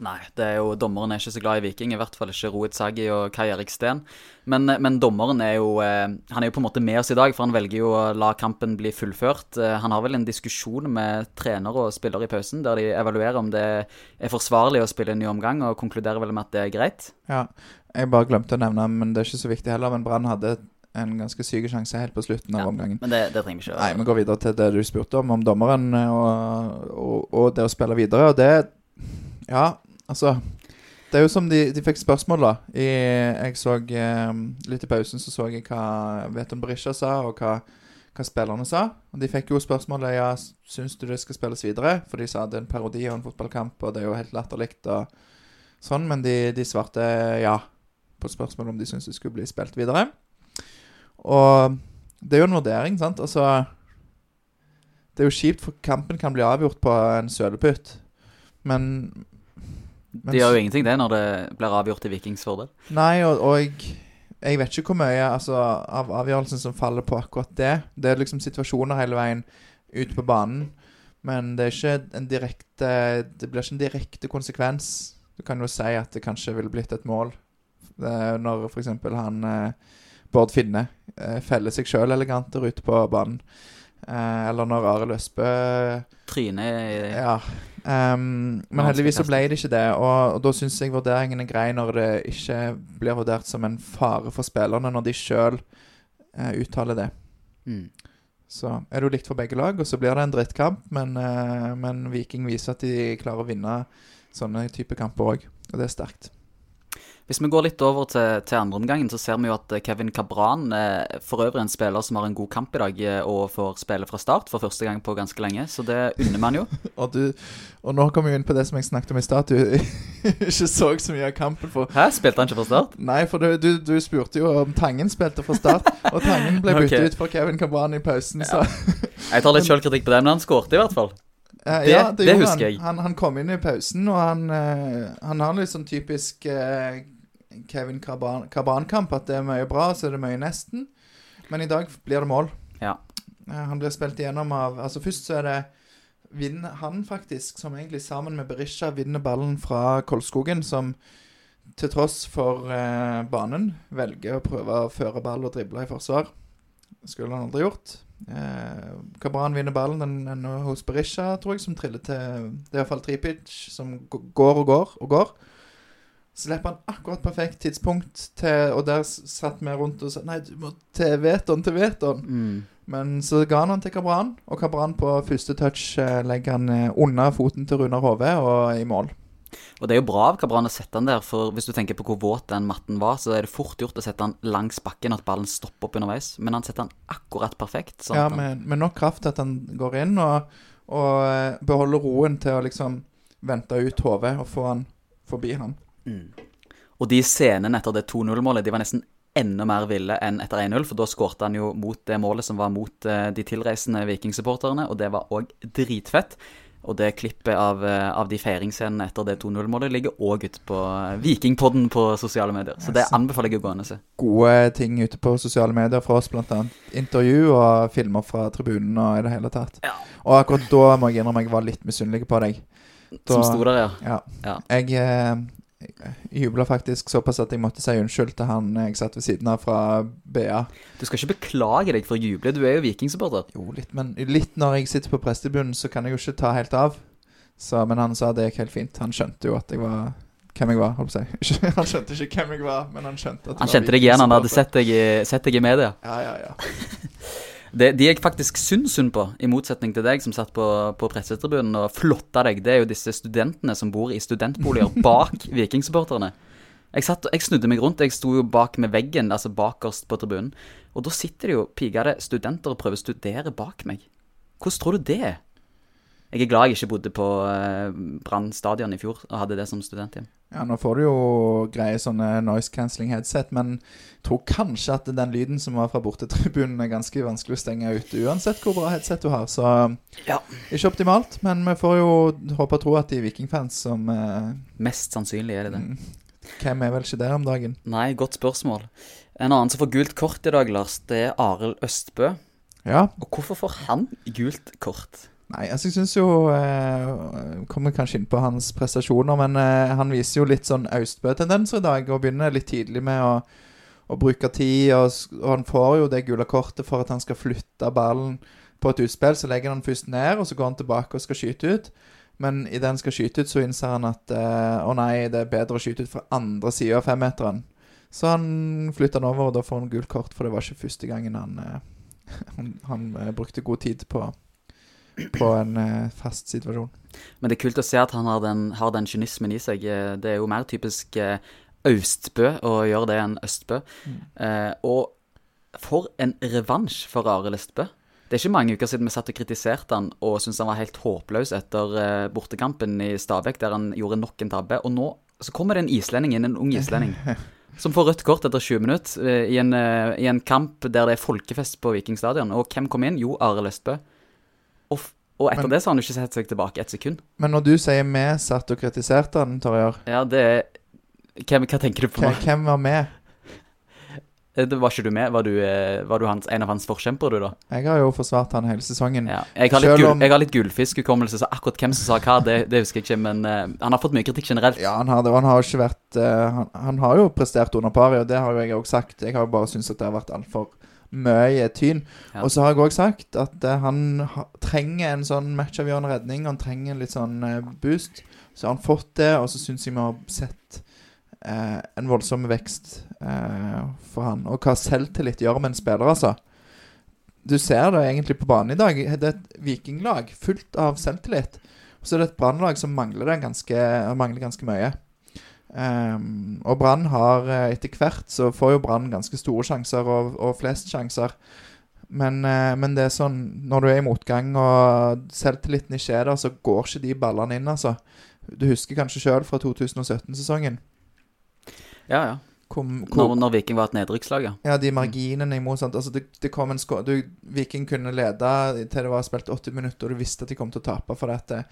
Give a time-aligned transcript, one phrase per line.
[0.00, 1.92] Nei, det er jo, dommeren er ikke så glad i Viking.
[1.92, 4.00] I hvert fall ikke Rohit Sagi og Kai Erik Steen.
[4.48, 7.16] Men, men dommeren er jo eh, Han er jo på en måte med oss i
[7.18, 9.58] dag, for han velger jo å la kampen bli fullført.
[9.60, 13.36] Eh, Han har vel en diskusjon med trener og spiller i pausen, der de evaluerer
[13.42, 16.62] om det er forsvarlig å spille en ny omgang, og konkluderer vel med at det
[16.64, 17.10] er greit.
[17.28, 17.44] Ja,
[17.92, 19.92] jeg bare glemte å nevne, men det er ikke så viktig heller.
[19.92, 20.56] Men Brann hadde
[20.96, 22.96] en ganske syk sjanse helt på slutten av Ja, omgangen.
[23.04, 23.76] Men det, det trenger vi ikke.
[23.78, 27.52] Nei, vi går videre til det du spurte om, om dommeren eh, og, og, og
[27.60, 28.32] det å spille videre.
[28.32, 28.50] Og det
[29.50, 29.68] Ja,
[30.10, 30.34] altså
[31.10, 32.52] Det er jo som de, de fikk spørsmål, da.
[32.74, 37.40] I, jeg så um, Litt i pausen så så jeg hva Veton Berisha sa, og
[37.40, 37.56] hva,
[38.14, 38.84] hva spillerne sa.
[39.10, 40.28] Og de fikk jo spørsmålet ja,
[40.70, 41.96] syns du det skal spilles videre.
[42.10, 44.36] For de sa det er en parodi og en fotballkamp, og det er jo helt
[44.36, 45.10] latterlig og
[45.82, 46.06] sånn.
[46.06, 47.02] Men de, de svarte
[47.42, 47.58] ja
[48.20, 50.06] på spørsmålet om de syntes det skulle bli spilt videre.
[51.26, 51.78] Og
[52.20, 53.20] det er jo en vurdering, sant.
[53.20, 53.64] Altså
[55.16, 57.98] Det er jo kjipt, for kampen kan bli avgjort på en sølepytt.
[58.62, 59.24] Men,
[60.10, 61.24] Det gjør jo ingenting, det, når det
[61.58, 62.70] blir avgjort til Vikings fordel.
[62.96, 63.94] Nei, og, og jeg,
[64.40, 67.74] jeg vet ikke hvor mye altså, av avgjørelsen som faller på akkurat det.
[67.94, 69.44] Det er liksom situasjoner hele veien
[69.94, 70.70] ut på banen.
[71.26, 72.90] Men det er ikke en direkte
[73.36, 74.86] Det blir ikke en direkte konsekvens.
[75.36, 77.32] Du kan jo si at det kanskje ville blitt et mål
[78.00, 78.88] eh, når f.eks.
[78.88, 79.98] han eh,
[80.32, 80.86] Bård Finne
[81.16, 83.40] eh, feller seg sjøl elegant der ute på banen.
[84.08, 85.50] Eh, eller når Arild Østbø
[86.30, 87.34] Trynet ja.
[87.80, 89.86] Um, men heldigvis så ble det ikke det.
[89.96, 92.58] Og, og da syns jeg vurderingen er grei når det ikke
[93.00, 95.60] blir vurdert som en fare for spillerne, når de sjøl
[96.36, 97.10] eh, uttaler det.
[97.70, 97.84] mm.
[98.50, 100.82] Så er det jo likt for begge lag, og så blir det en drittkamp.
[100.90, 103.84] Men, eh, men Viking viser at de klarer å vinne
[104.34, 106.32] sånne type kamper òg, og det er sterkt.
[107.30, 109.78] Hvis vi går litt over til, til andre omgangen, så ser vi jo at eh,
[109.86, 113.20] Kevin Cabran, eh, for øvrig en spiller som har en god kamp i dag, eh,
[113.22, 116.58] og får spille fra start for første gang på ganske lenge, så det unner man
[116.58, 116.64] jo.
[117.00, 117.30] Og, du,
[117.86, 119.78] og nå kommer vi inn på det som jeg snakket om i stad, du
[120.50, 121.70] ikke så så mye av kampen.
[121.70, 122.98] For Hæ, spilte han ikke fra start?
[122.98, 126.74] Nei, for du, du, du spurte jo om Tangen spilte fra start, og Tangen ble
[126.80, 127.14] byttet okay.
[127.14, 128.42] ut for Kevin Cabran i pausen.
[128.42, 128.64] Så
[129.30, 131.14] Jeg tar litt sjølkritikk på det, men han skårte i hvert fall.
[131.62, 132.66] Det- ja, det det husker han.
[132.66, 132.82] jeg.
[132.82, 137.04] Han, han kom inn i pausen, og han, uh, han har litt sånn typisk eh,
[137.68, 140.86] Kevin Carban- Carban-kamp, at det er mye bra, så er det mye nesten.
[141.50, 142.50] Men i dag blir det mål.
[142.80, 142.96] Ja.
[143.48, 145.60] Eh, han blir spilt igjennom av Altså Først så er det
[146.78, 150.94] han faktisk, som egentlig sammen med Berisha vinner ballen fra Kolskogen, som
[151.76, 156.28] til tross for eh, banen velger å prøve å føre ball og drible i forsvar.
[157.04, 157.96] Skulle han aldri gjort.
[158.28, 162.76] Eh, Kabran vinner ballen den, den er hos Berisha, tror jeg, som triller til Det
[162.78, 165.32] er iallfall Tripic, som går og går og går.
[166.36, 170.54] Slipper han akkurat perfekt tidspunkt til Og der satt vi rundt og sa Nei, du
[170.60, 172.22] må til Veton, til Veton.
[172.24, 172.60] Mm.
[172.90, 176.70] Men så ga han han til Kabran, og Kabran på første touch eh, legger han
[176.74, 179.12] eh, under foten til Runar Hove og i mål.
[179.80, 181.94] Og det er jo bra av Cabran å sette han der, for hvis du tenker
[181.98, 184.82] på hvor våt den matten var, så er det fort gjort å sette han langs
[184.82, 186.32] bakken, at ballen stopper opp underveis.
[186.42, 188.00] Men han setter han akkurat perfekt.
[188.08, 190.50] Sånn Ja, med, med nok kraft til at han går inn og,
[190.90, 192.98] og eh, beholder roen til å liksom
[193.46, 194.84] vente ut hodet og få han
[195.30, 195.78] forbi han.
[196.06, 196.46] Mm.
[197.00, 199.00] Og de scenene etter det 2-0-målet, de var nesten
[199.40, 202.58] enda mer ville enn etter 1-0, for da skårte han jo mot det målet som
[202.60, 206.36] var mot eh, de tilreisende vikingsupporterne, og det var òg dritfett.
[206.80, 210.78] Og det klippet av, eh, av de feiringsscenene etter det 2-0-målet ligger òg ute på
[210.80, 212.78] eh, Vikingpodden på sosiale medier.
[212.80, 213.98] Så det anbefaler jeg å gå inn og se.
[214.20, 219.20] Gode ting ute på sosiale medier fra oss, annet intervju og filmer fra tribunen og
[219.20, 219.80] i det hele tatt.
[219.84, 219.92] Ja.
[220.24, 222.62] Og akkurat da må jeg innrømme jeg var litt misunnelig på deg.
[223.28, 223.90] Som Da- sto der, ja.
[224.00, 224.20] Ja.
[224.44, 224.58] Ja.
[224.80, 224.96] Jeg
[226.30, 229.62] jubla faktisk såpass at jeg måtte si unnskyld til han jeg satt ved siden av
[229.64, 230.64] fra BA.
[231.00, 233.48] Du skal ikke beklage deg for å juble, du er jo vikingsupporter.
[233.56, 236.52] Jo, litt, men litt når jeg sitter på prestebunnen, så kan jeg jo ikke ta
[236.56, 236.98] helt av.
[237.60, 239.00] Så, men han sa det gikk helt fint.
[239.02, 240.12] Han skjønte jo at jeg var
[240.56, 241.68] hvem jeg var, holdt på å si.
[241.78, 244.04] Han skjønte ikke hvem jeg var, men han skjønte at jeg Han var kjente deg
[244.04, 244.90] igjen, han hadde sett deg,
[245.28, 245.92] sett deg i media.
[246.04, 247.30] Ja, ja, ja.
[247.70, 250.64] Det, de jeg faktisk syns synd på, i motsetning til deg som satt på,
[250.98, 255.46] på pressetribunen og flotta deg, det er jo disse studentene som bor i studentboliger bak
[255.54, 256.32] vikingsupporterne.
[256.90, 260.18] Jeg, satt, jeg snudde meg rundt, jeg sto jo bak med veggen, altså bakerst på
[260.18, 260.50] tribunen.
[260.98, 264.02] Og da sitter det jo pigede studenter og prøver å studere bak meg.
[264.58, 265.38] Hvordan tror du det er?
[266.30, 267.90] Jeg er glad jeg ikke bodde på eh,
[268.22, 270.28] Brann stadion i fjor og hadde det som studenthjem.
[270.54, 271.14] Ja, nå får du jo
[271.74, 276.00] greie sånne noise cancelling headset, men jeg tror kanskje at den lyden som var fra
[276.02, 279.46] bortetribunen er ganske vanskelig å stenge ut, uansett hvor bra headset du har.
[279.50, 279.62] Så
[280.26, 280.38] Ja.
[280.70, 282.10] ikke optimalt, men vi får jo
[282.58, 285.82] håpe og tro at de vikingfans som eh, Mest sannsynlig er det det.
[285.82, 285.98] mm,
[286.62, 287.76] Hvem er vel ikke der om dagen?
[287.86, 288.86] Nei, godt spørsmål.
[289.40, 292.34] En annen som får gult kort i dag, Lars, det er Arild Østbø.
[292.86, 295.26] Ja, Og hvorfor får han gult kort?
[295.50, 297.08] Nei, altså jeg syns jo eh,
[297.70, 301.86] Kommer kanskje inn på hans prestasjoner, men eh, han viser jo litt sånn Austbø-tendenser i
[301.86, 303.32] dag, og begynner litt tidlig med å,
[304.06, 304.92] å bruke tid.
[304.94, 308.38] Og, og han får jo det gule kortet for at han skal flytte ballen
[308.80, 309.36] på et utspill.
[309.36, 311.90] Så legger han først ned, og så går han tilbake og skal skyte ut.
[312.40, 315.50] Men idet han skal skyte ut, så innser han at eh, å nei, det er
[315.50, 317.64] bedre å skyte ut fra andre sida av femmeteren.
[318.10, 318.46] Så han
[318.96, 321.36] flytter den over, og da får han gult kort, for det var ikke første gangen
[321.36, 321.82] han, eh,
[322.56, 324.22] han, han eh, brukte god tid på
[325.34, 326.90] på en eh, fast situasjon.
[327.40, 329.84] Men det er kult å se at han har den, har den kynismen i seg.
[329.84, 331.38] Eh, Det er jo mer typisk eh,
[331.88, 333.80] Austbø å gjøre det enn Østbø.
[334.40, 337.86] Eh, og for en revansj for Arild Østbø.
[338.30, 340.78] Det er ikke mange uker siden vi satt og kritiserte han og syntes han var
[340.78, 344.78] helt håpløs etter bortekampen i Stabæk, der han gjorde nok en tabbe.
[344.86, 345.08] Og nå
[345.42, 347.16] så kommer det en islending inn, en ung islending,
[347.82, 351.22] som får rødt kort etter 20 minutter i, en, i en kamp der det er
[351.22, 352.52] folkefest på Vikingstadion.
[352.54, 353.18] Og hvem kom inn?
[353.18, 353.96] Jo, Arild Østbø.
[355.40, 357.22] Og etter Men- det så har han ikke sett seg tilbake et sekund.
[357.40, 360.62] Men når du sier vi satt og kritiserte han, Torjar, Ja, det er
[361.46, 363.06] hvem, Hva tenker du på Hvem, hvem var med?
[364.56, 365.30] Eh, Det var ikke du med?
[365.32, 367.50] Var du, eh, var du hans, en av hans forkjempere, du, da?
[367.70, 369.28] Jeg har jo forsvart han hele sesongen.
[369.30, 369.44] Ja.
[369.56, 373.00] Jeg har litt, om- litt gullfiskhukommelse, så akkurat hvem som sa hva, det, det husker
[373.00, 373.20] jeg ikke.
[373.22, 374.78] Men uh, han har fått mye kritikk generelt.
[374.82, 377.74] Ja, han har det, og han har ikke vært uh, han, han har jo prestert
[377.78, 379.22] under pari, og det har jo jeg òg sagt.
[379.22, 380.68] Jeg har jo bare syntes at det har vært altfor
[381.10, 382.04] mye tyn.
[382.34, 382.44] Ja.
[382.44, 386.46] Og så har jeg òg sagt at uh, han ha, trenger en sånn matchavgjørende redning.
[386.48, 388.22] Han trenger en litt sånn uh, boost.
[388.54, 390.80] Så har han fått det, og så syns jeg vi har sett
[391.46, 394.46] uh, en voldsom vekst for han.
[394.48, 396.32] Og hva selvtillit gjør med en spiller, altså.
[397.44, 398.96] Du ser det egentlig på banen i dag.
[399.20, 401.58] Det er et vikinglag fullt av selvtillit.
[402.00, 403.76] Og så er det et brannlag som mangler ganske,
[404.16, 404.92] mangler ganske mye.
[405.78, 410.34] Ehm, og Brann har eh, etter hvert så får jo Brann ganske store sjanser og,
[410.42, 411.36] og flest sjanser.
[412.10, 413.36] Men, uh, men det er sånn
[413.70, 417.60] når du er i motgang og selvtilliten ikke er der, så går ikke de ballene
[417.60, 417.94] inn, altså.
[418.50, 420.80] Du husker kanskje sjøl fra 2017-sesongen.
[422.10, 422.32] Ja, ja.
[422.70, 424.52] Hvor, Når, når Viking var et nedrykkslag, ja.
[424.66, 425.94] ja, de marginene imot sant?
[425.98, 427.00] Altså, det, det kom en skå...
[427.06, 427.16] Du,
[427.54, 428.50] Viking kunne lede
[428.90, 431.16] til det var spilt 80 minutter, og du visste at de kom til å tape
[431.18, 431.64] for dette.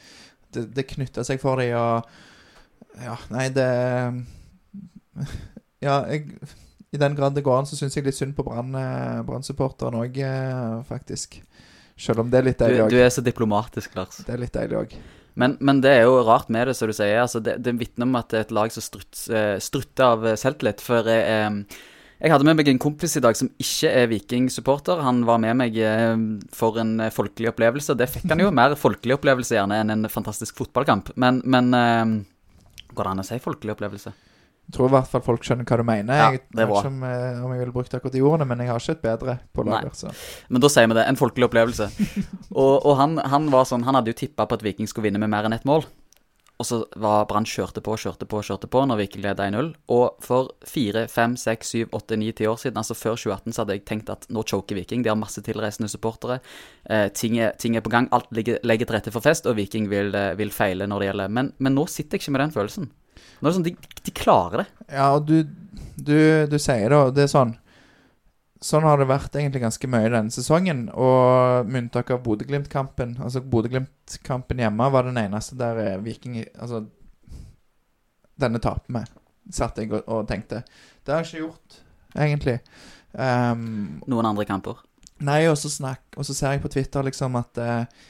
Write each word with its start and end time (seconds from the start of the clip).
Det, 0.54 0.64
det 0.74 0.88
knytta 0.90 1.22
seg 1.26 1.42
for 1.42 1.62
dem, 1.62 1.74
og 1.78 2.38
Ja, 3.02 3.18
nei, 3.35 3.49
det 3.54 3.68
Ja, 5.85 6.00
jeg 6.11 6.25
I 6.90 6.99
den 6.99 7.14
grad 7.18 7.37
det 7.37 7.44
går 7.47 7.61
an, 7.61 7.68
så 7.68 7.76
syns 7.78 7.94
jeg 7.97 8.06
litt 8.06 8.16
synd 8.16 8.35
på 8.38 8.47
eh, 8.49 9.20
Brann-supporterne 9.28 10.00
òg, 10.06 10.18
faktisk. 10.88 11.40
Selv 11.99 12.23
om 12.23 12.30
det 12.32 12.40
er 12.40 12.47
litt 12.49 12.62
deilig 12.62 12.82
òg. 12.85 12.90
du 12.90 12.97
du, 12.97 13.02
er 13.04 13.12
så 13.12 13.23
diplomatisk, 13.25 13.94
Lars. 13.99 14.23
Det 14.25 14.35
er 14.35 14.40
litt 14.40 14.54
deilig 14.54 14.78
òg. 14.78 14.99
Men, 15.38 15.54
men 15.62 15.82
det 15.82 15.92
er 15.94 16.08
jo 16.08 16.18
rart 16.26 16.49
med 16.50 16.66
det, 16.66 16.75
som 16.75 16.90
du 16.90 16.94
sier. 16.97 17.20
Altså, 17.23 17.42
det, 17.44 17.61
det 17.62 17.76
vitner 17.78 18.08
om 18.08 18.16
at 18.18 18.32
det 18.32 18.40
er 18.40 18.47
et 18.49 18.56
lag 18.56 18.73
som 18.75 18.82
strutt, 18.82 19.20
eh, 19.30 19.54
strutter 19.62 20.06
av 20.06 20.26
eh, 20.26 20.38
selvtillit. 20.38 20.82
For 20.82 21.06
jeg, 21.06 21.26
eh, 21.30 21.85
jeg 22.18 22.32
hadde 22.35 22.49
med 22.49 22.58
meg 22.58 22.70
en 22.73 22.80
kompis 22.82 23.14
i 23.18 23.23
dag 23.23 23.38
som 23.38 23.50
ikke 23.62 23.92
er 24.00 24.11
Viking-supporter. 24.11 25.04
Han 25.06 25.23
var 25.28 25.38
med 25.42 25.54
meg 25.61 25.78
eh, 25.78 26.16
for 26.54 26.80
en 26.82 26.97
eh, 27.04 27.12
folkelig 27.14 27.52
opplevelse. 27.52 27.94
Det 27.99 28.11
fikk 28.11 28.26
han 28.32 28.42
jo. 28.42 28.50
Mer 28.61 28.75
folkelig 28.78 29.20
opplevelse 29.20 29.54
gjerne 29.54 29.78
enn 29.78 29.94
en 29.94 30.11
fantastisk 30.11 30.58
fotballkamp. 30.58 31.12
Men, 31.14 31.38
men 31.47 31.70
eh, 31.78 32.16
Går 32.95 33.09
det 33.09 33.12
an 33.14 33.23
å 33.23 33.26
si 33.28 33.38
folkelig 33.42 33.76
opplevelse? 33.76 34.14
Jeg 34.68 34.76
tror 34.76 34.90
i 34.90 34.92
hvert 34.92 35.09
fall 35.09 35.23
folk 35.25 35.47
skjønner 35.47 35.64
hva 35.64 35.76
du 35.80 35.85
mener. 35.88 36.18
Ja, 36.18 36.25
jeg 36.35 36.42
det 36.52 36.66
vet 36.68 36.83
ikke 36.83 36.90
om, 36.90 37.04
eh, 37.09 37.38
om 37.40 37.52
jeg 37.54 37.62
ville 37.62 37.73
brukt 37.73 37.95
akkurat 37.97 38.12
de 38.12 38.21
ordene, 38.21 38.47
men 38.50 38.61
jeg 38.61 38.68
har 38.68 38.83
ikke 38.83 38.97
et 38.99 39.07
bedre 39.07 39.38
på 39.57 39.64
lager. 39.64 39.95
Så. 39.97 40.11
Men 40.52 40.61
da 40.61 40.68
sier 40.68 40.90
vi 40.90 40.99
det. 40.99 41.07
En 41.09 41.16
folkelig 41.16 41.49
opplevelse. 41.49 41.88
og 42.62 42.75
og 42.85 42.99
han, 43.00 43.16
han 43.33 43.49
var 43.54 43.64
sånn 43.68 43.87
Han 43.88 43.97
hadde 43.97 44.12
jo 44.12 44.18
tippa 44.21 44.45
på 44.45 44.59
at 44.59 44.64
Viking 44.66 44.90
skulle 44.90 45.09
vinne 45.09 45.23
med 45.23 45.33
mer 45.33 45.49
enn 45.49 45.57
ett 45.57 45.64
mål. 45.68 45.87
Og 46.58 46.66
så 46.66 46.78
var 46.98 47.26
Brann 47.30 47.46
kjørte 47.46 47.78
på, 47.87 47.94
kjørte 48.02 48.26
på, 48.26 48.40
kjørte 48.42 48.66
på 48.70 48.80
når 48.90 48.98
Viking 48.98 49.22
leda 49.22 49.46
1-0. 49.46 49.68
Og 49.94 50.24
for 50.24 50.50
fire, 50.66 51.04
fem, 51.11 51.37
seks, 51.38 51.70
syv, 51.74 51.92
åtte, 51.94 52.18
ni, 52.18 52.33
ti 52.35 52.48
år 52.50 52.59
siden, 52.59 52.80
altså 52.80 52.96
før 52.98 53.14
2018, 53.14 53.54
så 53.54 53.62
hadde 53.62 53.76
jeg 53.76 53.85
tenkt 53.87 54.11
at 54.11 54.26
nå 54.35 54.42
choker 54.42 54.78
Viking. 54.78 55.04
De 55.06 55.12
har 55.12 55.18
masse 55.18 55.42
tilreisende 55.46 55.90
supportere. 55.92 56.40
Eh, 56.90 57.06
ting, 57.14 57.38
er, 57.38 57.54
ting 57.62 57.78
er 57.78 57.85
på 57.87 57.92
gang. 57.94 58.11
Alt 58.16 58.33
ligger, 58.35 58.59
legger 58.66 58.90
til 58.90 58.98
rette 58.98 59.14
for 59.14 59.22
fest, 59.22 59.46
og 59.46 59.54
Viking 59.61 59.87
vil, 59.92 60.11
eh, 60.18 60.35
vil 60.40 60.50
feile 60.54 60.90
når 60.90 61.04
det 61.04 61.11
gjelder. 61.12 61.37
Men, 61.38 61.52
men 61.62 61.78
nå 61.78 61.87
sitter 61.87 62.18
jeg 62.18 62.26
ikke 62.26 62.35
med 62.35 62.44
den 62.48 62.56
følelsen. 62.59 62.90
Nå 63.38 63.46
er 63.46 63.52
det 63.52 63.56
sånn, 63.61 63.68
De, 63.68 64.02
de 64.09 64.16
klarer 64.18 64.64
det. 64.64 64.68
Ja, 64.98 65.12
og 65.14 65.30
du, 65.30 65.44
du, 65.94 66.18
du 66.50 66.59
sier 66.59 66.90
det, 66.90 66.98
og 66.98 67.14
det 67.14 67.28
er 67.28 67.35
sånn 67.37 67.54
Sånn 68.64 68.83
har 68.83 68.99
det 68.99 69.07
vært 69.07 69.37
egentlig 69.38 69.62
ganske 69.62 69.90
mye 69.90 70.11
denne 70.11 70.35
sesongen. 70.35 70.88
Og 70.90 71.68
med 71.68 71.85
unntak 71.85 72.11
av 72.11 72.25
Bodø-Glimt-kampen 72.25 73.14
Altså 73.23 73.42
Bodø-Glimt-kampen 73.47 74.62
hjemme 74.64 74.88
var 74.90 75.07
den 75.07 75.21
eneste 75.21 75.55
der 75.61 75.79
eh, 75.79 76.01
Viking 76.03 76.40
Altså 76.59 76.83
Denne 78.38 78.59
taper 78.62 78.94
vi, 78.94 79.05
satt 79.55 79.79
jeg 79.79 79.92
og, 79.92 80.03
og 80.07 80.27
tenkte. 80.31 80.62
Det 81.03 81.14
har 81.14 81.25
jeg 81.25 81.31
ikke 81.31 81.40
gjort, 81.40 81.79
egentlig. 82.14 82.59
Um, 83.11 83.99
Noen 84.07 84.29
andre 84.31 84.44
kamper. 84.47 84.79
Nei, 85.27 85.40
og 85.51 85.57
så, 85.59 85.71
snakk, 85.73 86.05
og 86.14 86.27
så 86.27 86.37
ser 86.37 86.55
jeg 86.55 86.62
på 86.62 86.71
Twitter 86.71 87.03
liksom 87.03 87.35
at 87.40 87.59
eh, 87.59 88.05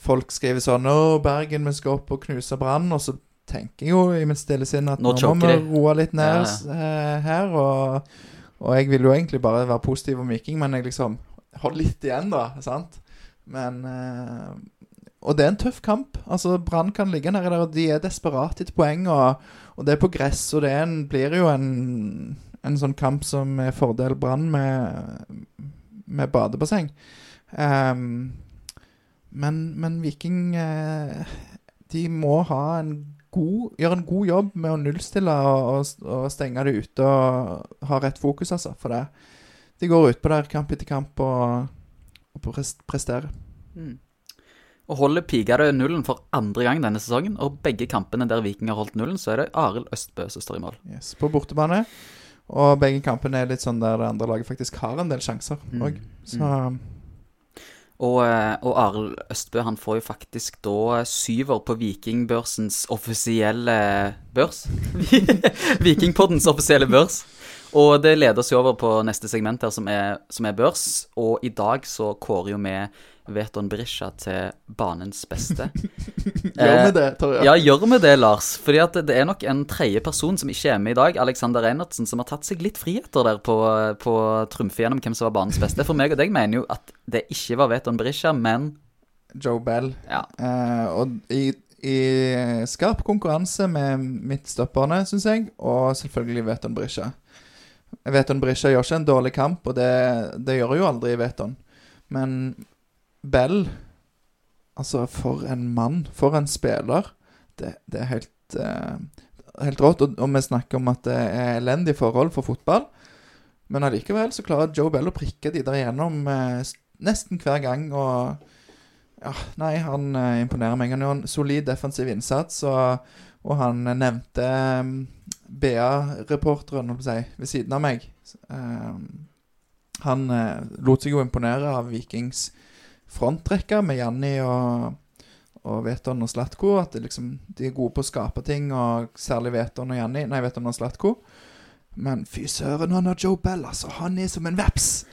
folk 0.00 0.32
skriver 0.32 0.64
sånn 0.64 0.88
'Å, 0.88 1.18
Bergen, 1.24 1.68
vi 1.68 1.74
skal 1.76 1.98
opp 1.98 2.14
og 2.16 2.22
knuse 2.24 2.56
Brann', 2.56 2.88
og 2.96 3.02
så 3.04 3.18
tenker 3.46 3.84
jeg 3.84 3.92
jo 3.92 4.00
i 4.16 4.24
mitt 4.28 4.40
stille 4.40 4.66
sinn 4.68 4.88
at 4.88 5.02
Nå 5.02 5.12
nå, 5.12 5.34
må 5.36 5.50
vi 5.50 5.58
roe 5.68 5.92
litt 5.98 6.16
ned 6.16 6.40
Ja, 6.40 6.72
eh, 6.72 7.26
her, 7.26 7.52
og, 7.52 8.16
og 8.60 8.76
jeg 8.76 8.88
vil 8.90 9.04
jo 9.08 9.12
egentlig 9.12 9.40
bare 9.44 9.66
være 9.68 9.84
positiv 9.84 10.20
om 10.22 10.30
Viking, 10.32 10.58
men 10.58 10.74
jeg 10.74 10.86
liksom 10.86 11.18
holder 11.60 11.80
litt 11.80 12.04
igjen, 12.04 12.30
da, 12.32 12.48
sant? 12.64 13.00
Men 13.46 13.82
eh, 13.86 14.54
Og 15.26 15.36
det 15.36 15.44
er 15.44 15.52
en 15.52 15.58
tøff 15.60 15.80
kamp. 15.82 16.18
Altså, 16.26 16.58
Brann 16.62 16.92
kan 16.94 17.10
ligge 17.10 17.32
nedi 17.32 17.50
der, 17.50 17.62
og 17.64 17.72
de 17.74 17.88
er 17.90 18.02
desperate 18.02 18.62
etter 18.62 18.76
poeng, 18.76 19.06
og, 19.10 19.42
og 19.76 19.86
det 19.86 19.96
er 19.96 20.02
på 20.02 20.10
gress, 20.12 20.42
og 20.54 20.62
det 20.62 20.72
en, 20.76 20.96
blir 21.10 21.34
jo 21.34 21.48
en, 21.50 22.36
en 22.62 22.78
sånn 22.78 22.94
kamp 22.94 23.24
som 23.26 23.58
er 23.62 23.74
fordel 23.74 24.14
Brann 24.18 24.48
med, 24.52 25.24
med 26.06 26.32
badebasseng. 26.34 26.90
Um, 27.52 28.34
men, 29.30 29.60
men 29.78 30.00
Viking 30.02 30.56
eh, 30.58 31.26
De 31.92 32.08
må 32.10 32.40
ha 32.48 32.80
en 32.80 32.90
god, 33.36 33.76
gjør 33.80 33.94
en 33.96 34.06
god 34.08 34.30
jobb 34.30 34.50
med 34.56 34.72
å 34.72 34.80
nullstille 34.80 35.36
og, 35.52 35.92
og, 36.02 36.26
stenge 36.32 36.64
det 36.66 36.74
ute 36.80 37.06
og 37.06 37.86
ha 37.90 38.00
rett 38.02 38.18
fokus, 38.20 38.54
altså. 38.56 38.72
For 38.80 38.94
det. 38.94 39.04
De 39.80 39.90
går 39.92 40.14
utpå 40.14 40.32
der 40.32 40.50
kamp 40.50 40.72
etter 40.72 40.88
kamp 40.88 41.20
og, 41.20 41.68
og 42.36 42.44
pres- 42.48 42.78
presterer. 42.88 43.28
Mm. 43.76 43.94
Og 44.86 45.00
holder 45.00 45.24
piga 45.26 45.58
nullen 45.74 46.04
for 46.06 46.24
andre 46.36 46.66
gang 46.68 46.82
denne 46.82 47.00
sesongen. 47.02 47.36
Og 47.42 47.58
begge 47.64 47.88
kampene 47.90 48.28
der 48.30 48.44
Viking 48.44 48.70
har 48.70 48.78
holdt 48.78 48.96
nullen, 48.98 49.18
så 49.18 49.34
er 49.34 49.42
det 49.42 49.50
Arild 49.58 49.90
Østbø 49.94 50.28
som 50.30 50.44
står 50.44 50.60
i 50.60 50.62
mål. 50.62 50.78
Yes, 50.94 51.14
på 51.18 51.30
bortebane. 51.32 51.82
Og 52.54 52.76
begge 52.78 53.02
kampene 53.02 53.42
er 53.42 53.50
litt 53.50 53.64
sånn 53.64 53.82
der 53.82 53.98
det 53.98 54.12
andre 54.12 54.28
laget 54.30 54.46
faktisk 54.48 54.78
har 54.84 55.00
en 55.02 55.10
del 55.10 55.24
sjanser 55.24 55.58
Mm. 55.72 55.98
Så 56.24 56.38
Så 56.38 56.78
Og, 57.96 58.18
eh, 58.26 58.56
og 58.60 58.74
Arild 58.80 59.14
Østbø 59.32 59.62
han 59.64 59.78
får 59.80 60.00
jo 60.00 60.04
faktisk 60.04 60.58
da 60.64 61.02
syver 61.08 61.62
på 61.64 61.78
Vikingbørsens 61.80 62.84
offisielle 62.92 63.76
børs. 64.36 64.66
Vikingpoddens 65.84 66.48
offisielle 66.50 66.88
børs. 66.90 67.22
Og 67.76 67.98
det 68.02 68.18
leder 68.18 68.40
oss 68.40 68.52
jo 68.52 68.60
over 68.60 68.76
på 68.78 68.90
neste 69.04 69.28
segment 69.28 69.64
her, 69.64 69.72
som 69.72 69.88
er, 69.88 70.20
som 70.30 70.48
er 70.48 70.56
børs. 70.56 71.06
Og 71.16 71.40
i 71.44 71.52
dag 71.52 71.88
så 71.88 72.12
kårer 72.20 72.54
jo 72.54 72.60
vi 72.60 72.76
Veton 73.32 73.68
Brisja 73.70 74.10
til 74.20 74.52
banens 74.78 75.24
beste. 75.28 75.68
gjør 76.56 76.80
vi 76.84 76.94
det, 76.96 77.06
Torje? 77.20 77.42
Ja, 77.46 77.56
gjør 77.58 77.84
vi 77.86 78.00
det, 78.02 78.14
Lars? 78.18 78.52
Fordi 78.62 78.80
at 78.82 78.98
det 79.08 79.16
er 79.16 79.28
nok 79.28 79.44
en 79.48 79.64
tredje 79.70 80.02
person 80.04 80.38
som 80.40 80.50
ikke 80.52 80.72
er 80.74 80.80
med 80.82 80.96
i 80.96 81.00
dag, 81.00 81.20
Alexander 81.22 81.64
Reinertsen, 81.66 82.08
som 82.08 82.22
har 82.22 82.30
tatt 82.30 82.48
seg 82.48 82.64
litt 82.64 82.80
friheter 82.80 83.26
der 83.26 83.42
på, 83.42 83.58
på 84.02 84.16
trumfe 84.52 84.84
gjennom 84.84 85.02
hvem 85.02 85.16
som 85.16 85.28
var 85.28 85.36
banens 85.40 85.60
beste. 85.62 85.86
For 85.86 85.98
meg 85.98 86.14
og 86.14 86.20
deg 86.22 86.34
mener 86.34 86.62
jo 86.62 86.66
at 86.72 86.94
det 87.10 87.26
ikke 87.32 87.60
var 87.62 87.72
Veton 87.74 88.00
Brisja, 88.00 88.34
men 88.36 88.74
Joe 89.34 89.60
Bell. 89.60 89.92
ja. 90.08 90.22
Uh, 90.40 90.86
og 91.02 91.32
i, 91.32 91.50
i 91.84 91.98
skarp 92.68 93.02
konkurranse 93.06 93.68
med 93.70 94.00
midtstopperne, 94.00 95.02
syns 95.08 95.28
jeg, 95.28 95.48
og 95.58 95.96
selvfølgelig 95.98 96.46
Veton 96.46 96.76
Brisja. 96.76 97.10
Veton 98.06 98.40
Brisja 98.42 98.70
gjør 98.70 98.86
ikke 98.86 98.98
en 99.00 99.08
dårlig 99.08 99.32
kamp, 99.34 99.66
og 99.66 99.76
det, 99.76 99.90
det 100.46 100.58
gjør 100.60 100.76
jo 100.78 100.88
aldri 100.88 101.14
Veton. 101.18 101.56
Men 102.12 102.54
Bell 103.32 103.66
Altså, 104.76 105.06
for 105.08 105.46
en 105.48 105.68
mann. 105.74 106.06
For 106.12 106.36
en 106.36 106.46
spiller. 106.46 107.14
Det, 107.58 107.76
det 107.92 108.02
er 108.02 108.12
helt 108.12 108.58
uh, 108.60 108.98
Helt 109.56 109.80
rått. 109.80 110.02
Og, 110.04 110.18
og 110.20 110.34
vi 110.34 110.42
snakker 110.44 110.76
om 110.76 110.90
at 110.92 111.06
det 111.06 111.16
er 111.16 111.54
elendige 111.56 111.96
forhold 111.96 112.30
for 112.34 112.44
fotball. 112.44 112.84
Men 113.72 113.86
allikevel 113.88 114.34
så 114.36 114.44
klarer 114.46 114.74
Joe 114.76 114.92
Bell 114.92 115.08
å 115.08 115.14
prikke 115.16 115.50
de 115.50 115.62
der 115.64 115.78
igjennom 115.78 116.26
uh, 116.28 116.60
nesten 117.00 117.40
hver 117.40 117.62
gang. 117.64 117.88
Og 117.96 118.44
ja, 119.16 119.32
nei, 119.56 119.78
han 119.80 120.10
eh, 120.12 120.42
imponerer 120.42 120.76
meg. 120.76 120.92
Han 120.92 121.02
gjør 121.02 121.14
en 121.16 121.30
solid 121.30 121.64
defensiv 121.64 122.10
innsats, 122.12 122.58
og, 122.68 123.06
og 123.48 123.56
han 123.56 123.80
nevnte 123.96 124.50
BA-reporteren 125.48 126.92
si, 127.00 127.16
ved 127.40 127.48
siden 127.48 127.72
av 127.72 127.80
meg. 127.80 128.04
Um, 128.52 129.24
han 130.04 130.28
lot 130.84 131.00
seg 131.00 131.16
jo 131.16 131.24
imponere 131.24 131.72
av 131.78 131.88
Vikings 131.88 132.50
frontrekke 133.12 133.80
med 133.86 134.00
Janni 134.00 134.36
og, 134.44 134.94
og 135.66 135.82
Veton 135.86 136.24
og 136.24 136.30
Slatko. 136.30 136.76
At 136.82 136.96
det 136.96 137.06
liksom, 137.06 137.34
de 137.58 137.68
er 137.68 137.76
gode 137.76 137.94
på 137.96 138.04
å 138.04 138.08
skape 138.08 138.44
ting, 138.46 138.70
og 138.74 139.12
særlig 139.18 139.54
Veton 139.56 139.94
og 139.94 140.00
Janni. 140.00 140.26
Nei, 140.30 140.42
Veton 140.44 140.68
og 140.68 140.76
Slatko. 140.76 141.16
Men 141.96 142.26
fy 142.28 142.44
søren, 142.50 142.92
han 142.92 143.08
har 143.08 143.16
Joe 143.22 143.38
Bell, 143.40 143.64
altså. 143.64 143.88
Han 144.02 144.18
er 144.20 144.28
som 144.28 144.46
en 144.46 144.58
veps. 144.58 145.06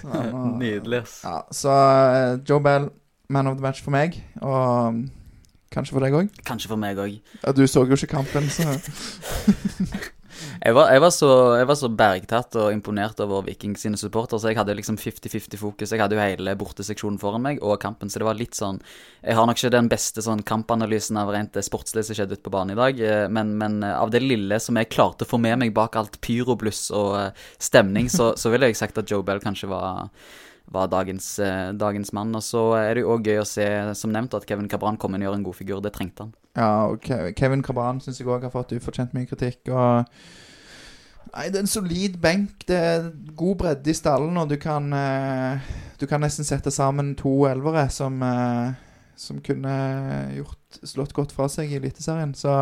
Så 0.00 0.20
Nydelig, 0.62 1.02
ass. 1.02 1.18
Ja, 1.24 1.40
så 1.52 1.74
eh, 2.16 2.36
Joe 2.48 2.62
Bell, 2.64 2.88
man 3.28 3.50
of 3.50 3.58
the 3.58 3.66
match 3.66 3.82
for 3.84 3.92
meg. 3.92 4.16
Og 4.40 5.02
kanskje 5.70 5.96
for 5.96 6.06
deg 6.06 6.16
òg. 6.16 6.32
Kanskje 6.48 6.72
for 6.72 6.80
meg 6.80 6.98
òg. 6.98 7.20
Ja, 7.42 7.52
du 7.52 7.66
så 7.68 7.84
jo 7.84 7.98
ikke 7.98 8.14
kampen, 8.16 8.48
så 8.48 8.64
Jeg, 10.60 10.74
var- 10.76 10.90
jeg, 10.92 11.00
var 11.00 11.10
så- 11.10 11.56
jeg 11.56 11.66
var 11.66 11.74
så 11.80 11.88
bergtatt 11.88 12.56
og 12.60 12.72
imponert 12.72 13.20
over 13.24 13.42
Viking 13.46 13.76
sine 13.80 13.96
supportere, 13.96 14.38
så 14.42 14.48
jeg 14.50 14.58
hadde 14.58 14.74
liksom 14.76 14.98
50-50 15.00 15.56
fokus. 15.56 15.90
Jeg 15.90 16.00
hadde 16.02 16.16
jo 16.18 16.20
hele 16.20 16.54
borteseksjonen 16.60 17.18
foran 17.18 17.40
meg 17.42 17.62
og 17.62 17.78
kampen, 17.80 18.10
så 18.12 18.18
det 18.20 18.26
var 18.28 18.34
litt 18.36 18.52
sånn 18.58 18.80
Jeg 19.24 19.34
har 19.36 19.46
nok 19.46 19.56
ikke 19.56 19.70
den 19.72 19.88
beste 19.88 20.20
sånn 20.20 20.42
kampanalysen 20.44 21.16
av 21.16 21.32
rent 21.32 21.52
det 21.52 21.64
sportslige 21.64 22.04
som 22.04 22.14
skjedde 22.18 22.36
ute 22.36 22.44
på 22.44 22.52
banen 22.52 22.76
i 22.76 22.80
dag, 22.80 23.00
eh, 23.00 23.28
men, 23.28 23.56
men 23.56 23.82
eh, 23.82 23.96
av 23.96 24.10
det 24.10 24.20
lille 24.20 24.60
som 24.60 24.76
jeg 24.76 24.90
klarte 24.90 25.24
å 25.24 25.30
få 25.32 25.40
med 25.40 25.58
meg 25.58 25.72
bak 25.72 25.96
alt 25.96 26.20
pyrobluss 26.20 26.90
og 26.92 27.16
eh, 27.22 27.30
stemning, 27.58 28.08
så, 28.12 28.34
så 28.40 28.50
ville 28.52 28.66
jeg 28.68 28.76
sagt 28.76 28.98
at 29.00 29.08
Joe 29.10 29.22
Bell 29.22 29.40
kanskje 29.40 29.68
var 29.72 30.10
var 30.70 30.86
dagens, 30.86 31.38
eh, 31.42 31.72
dagens 31.74 32.12
mann. 32.14 32.30
Og 32.36 32.42
så 32.46 32.60
er 32.78 32.94
det 32.94 33.00
jo 33.02 33.16
òg 33.16 33.24
gøy 33.26 33.40
å 33.42 33.46
se, 33.48 33.64
som 33.98 34.12
nevnt, 34.14 34.36
at 34.38 34.44
Kevin 34.46 34.68
Cabran 34.70 34.96
kommer 34.96 35.18
inn 35.18 35.24
og 35.24 35.32
gjør 35.32 35.38
en 35.40 35.46
god 35.48 35.56
figur. 35.58 35.80
Det 35.82 35.90
trengte 35.96 36.22
han. 36.22 36.30
Ja, 36.54 36.68
og 36.86 37.02
Kevin 37.34 37.64
Cabran 37.66 37.98
syns 37.98 38.20
jeg 38.20 38.28
òg 38.30 38.44
har 38.46 38.52
fått 38.54 38.70
ufortjent 38.76 39.10
mye 39.16 39.26
kritikk. 39.26 39.66
Og 39.74 40.06
Nei, 41.30 41.46
det 41.50 41.60
er 41.60 41.64
en 41.64 41.70
solid 41.70 42.18
benk. 42.22 42.64
Det 42.66 42.76
er 42.76 43.08
god 43.38 43.56
bredde 43.62 43.92
i 43.92 43.96
stallen, 43.96 44.38
og 44.40 44.50
du 44.50 44.56
kan 44.60 44.90
eh, 44.92 45.72
Du 46.00 46.06
kan 46.10 46.22
nesten 46.24 46.46
sette 46.46 46.72
sammen 46.74 47.14
to 47.18 47.44
elvere 47.46 47.86
som 47.92 48.18
eh, 48.24 48.72
Som 49.20 49.42
kunne 49.44 49.74
gjort 50.34 50.80
slått 50.86 51.14
godt 51.14 51.34
fra 51.36 51.46
seg 51.50 51.70
i 51.70 51.78
Eliteserien. 51.78 52.32
Så 52.34 52.54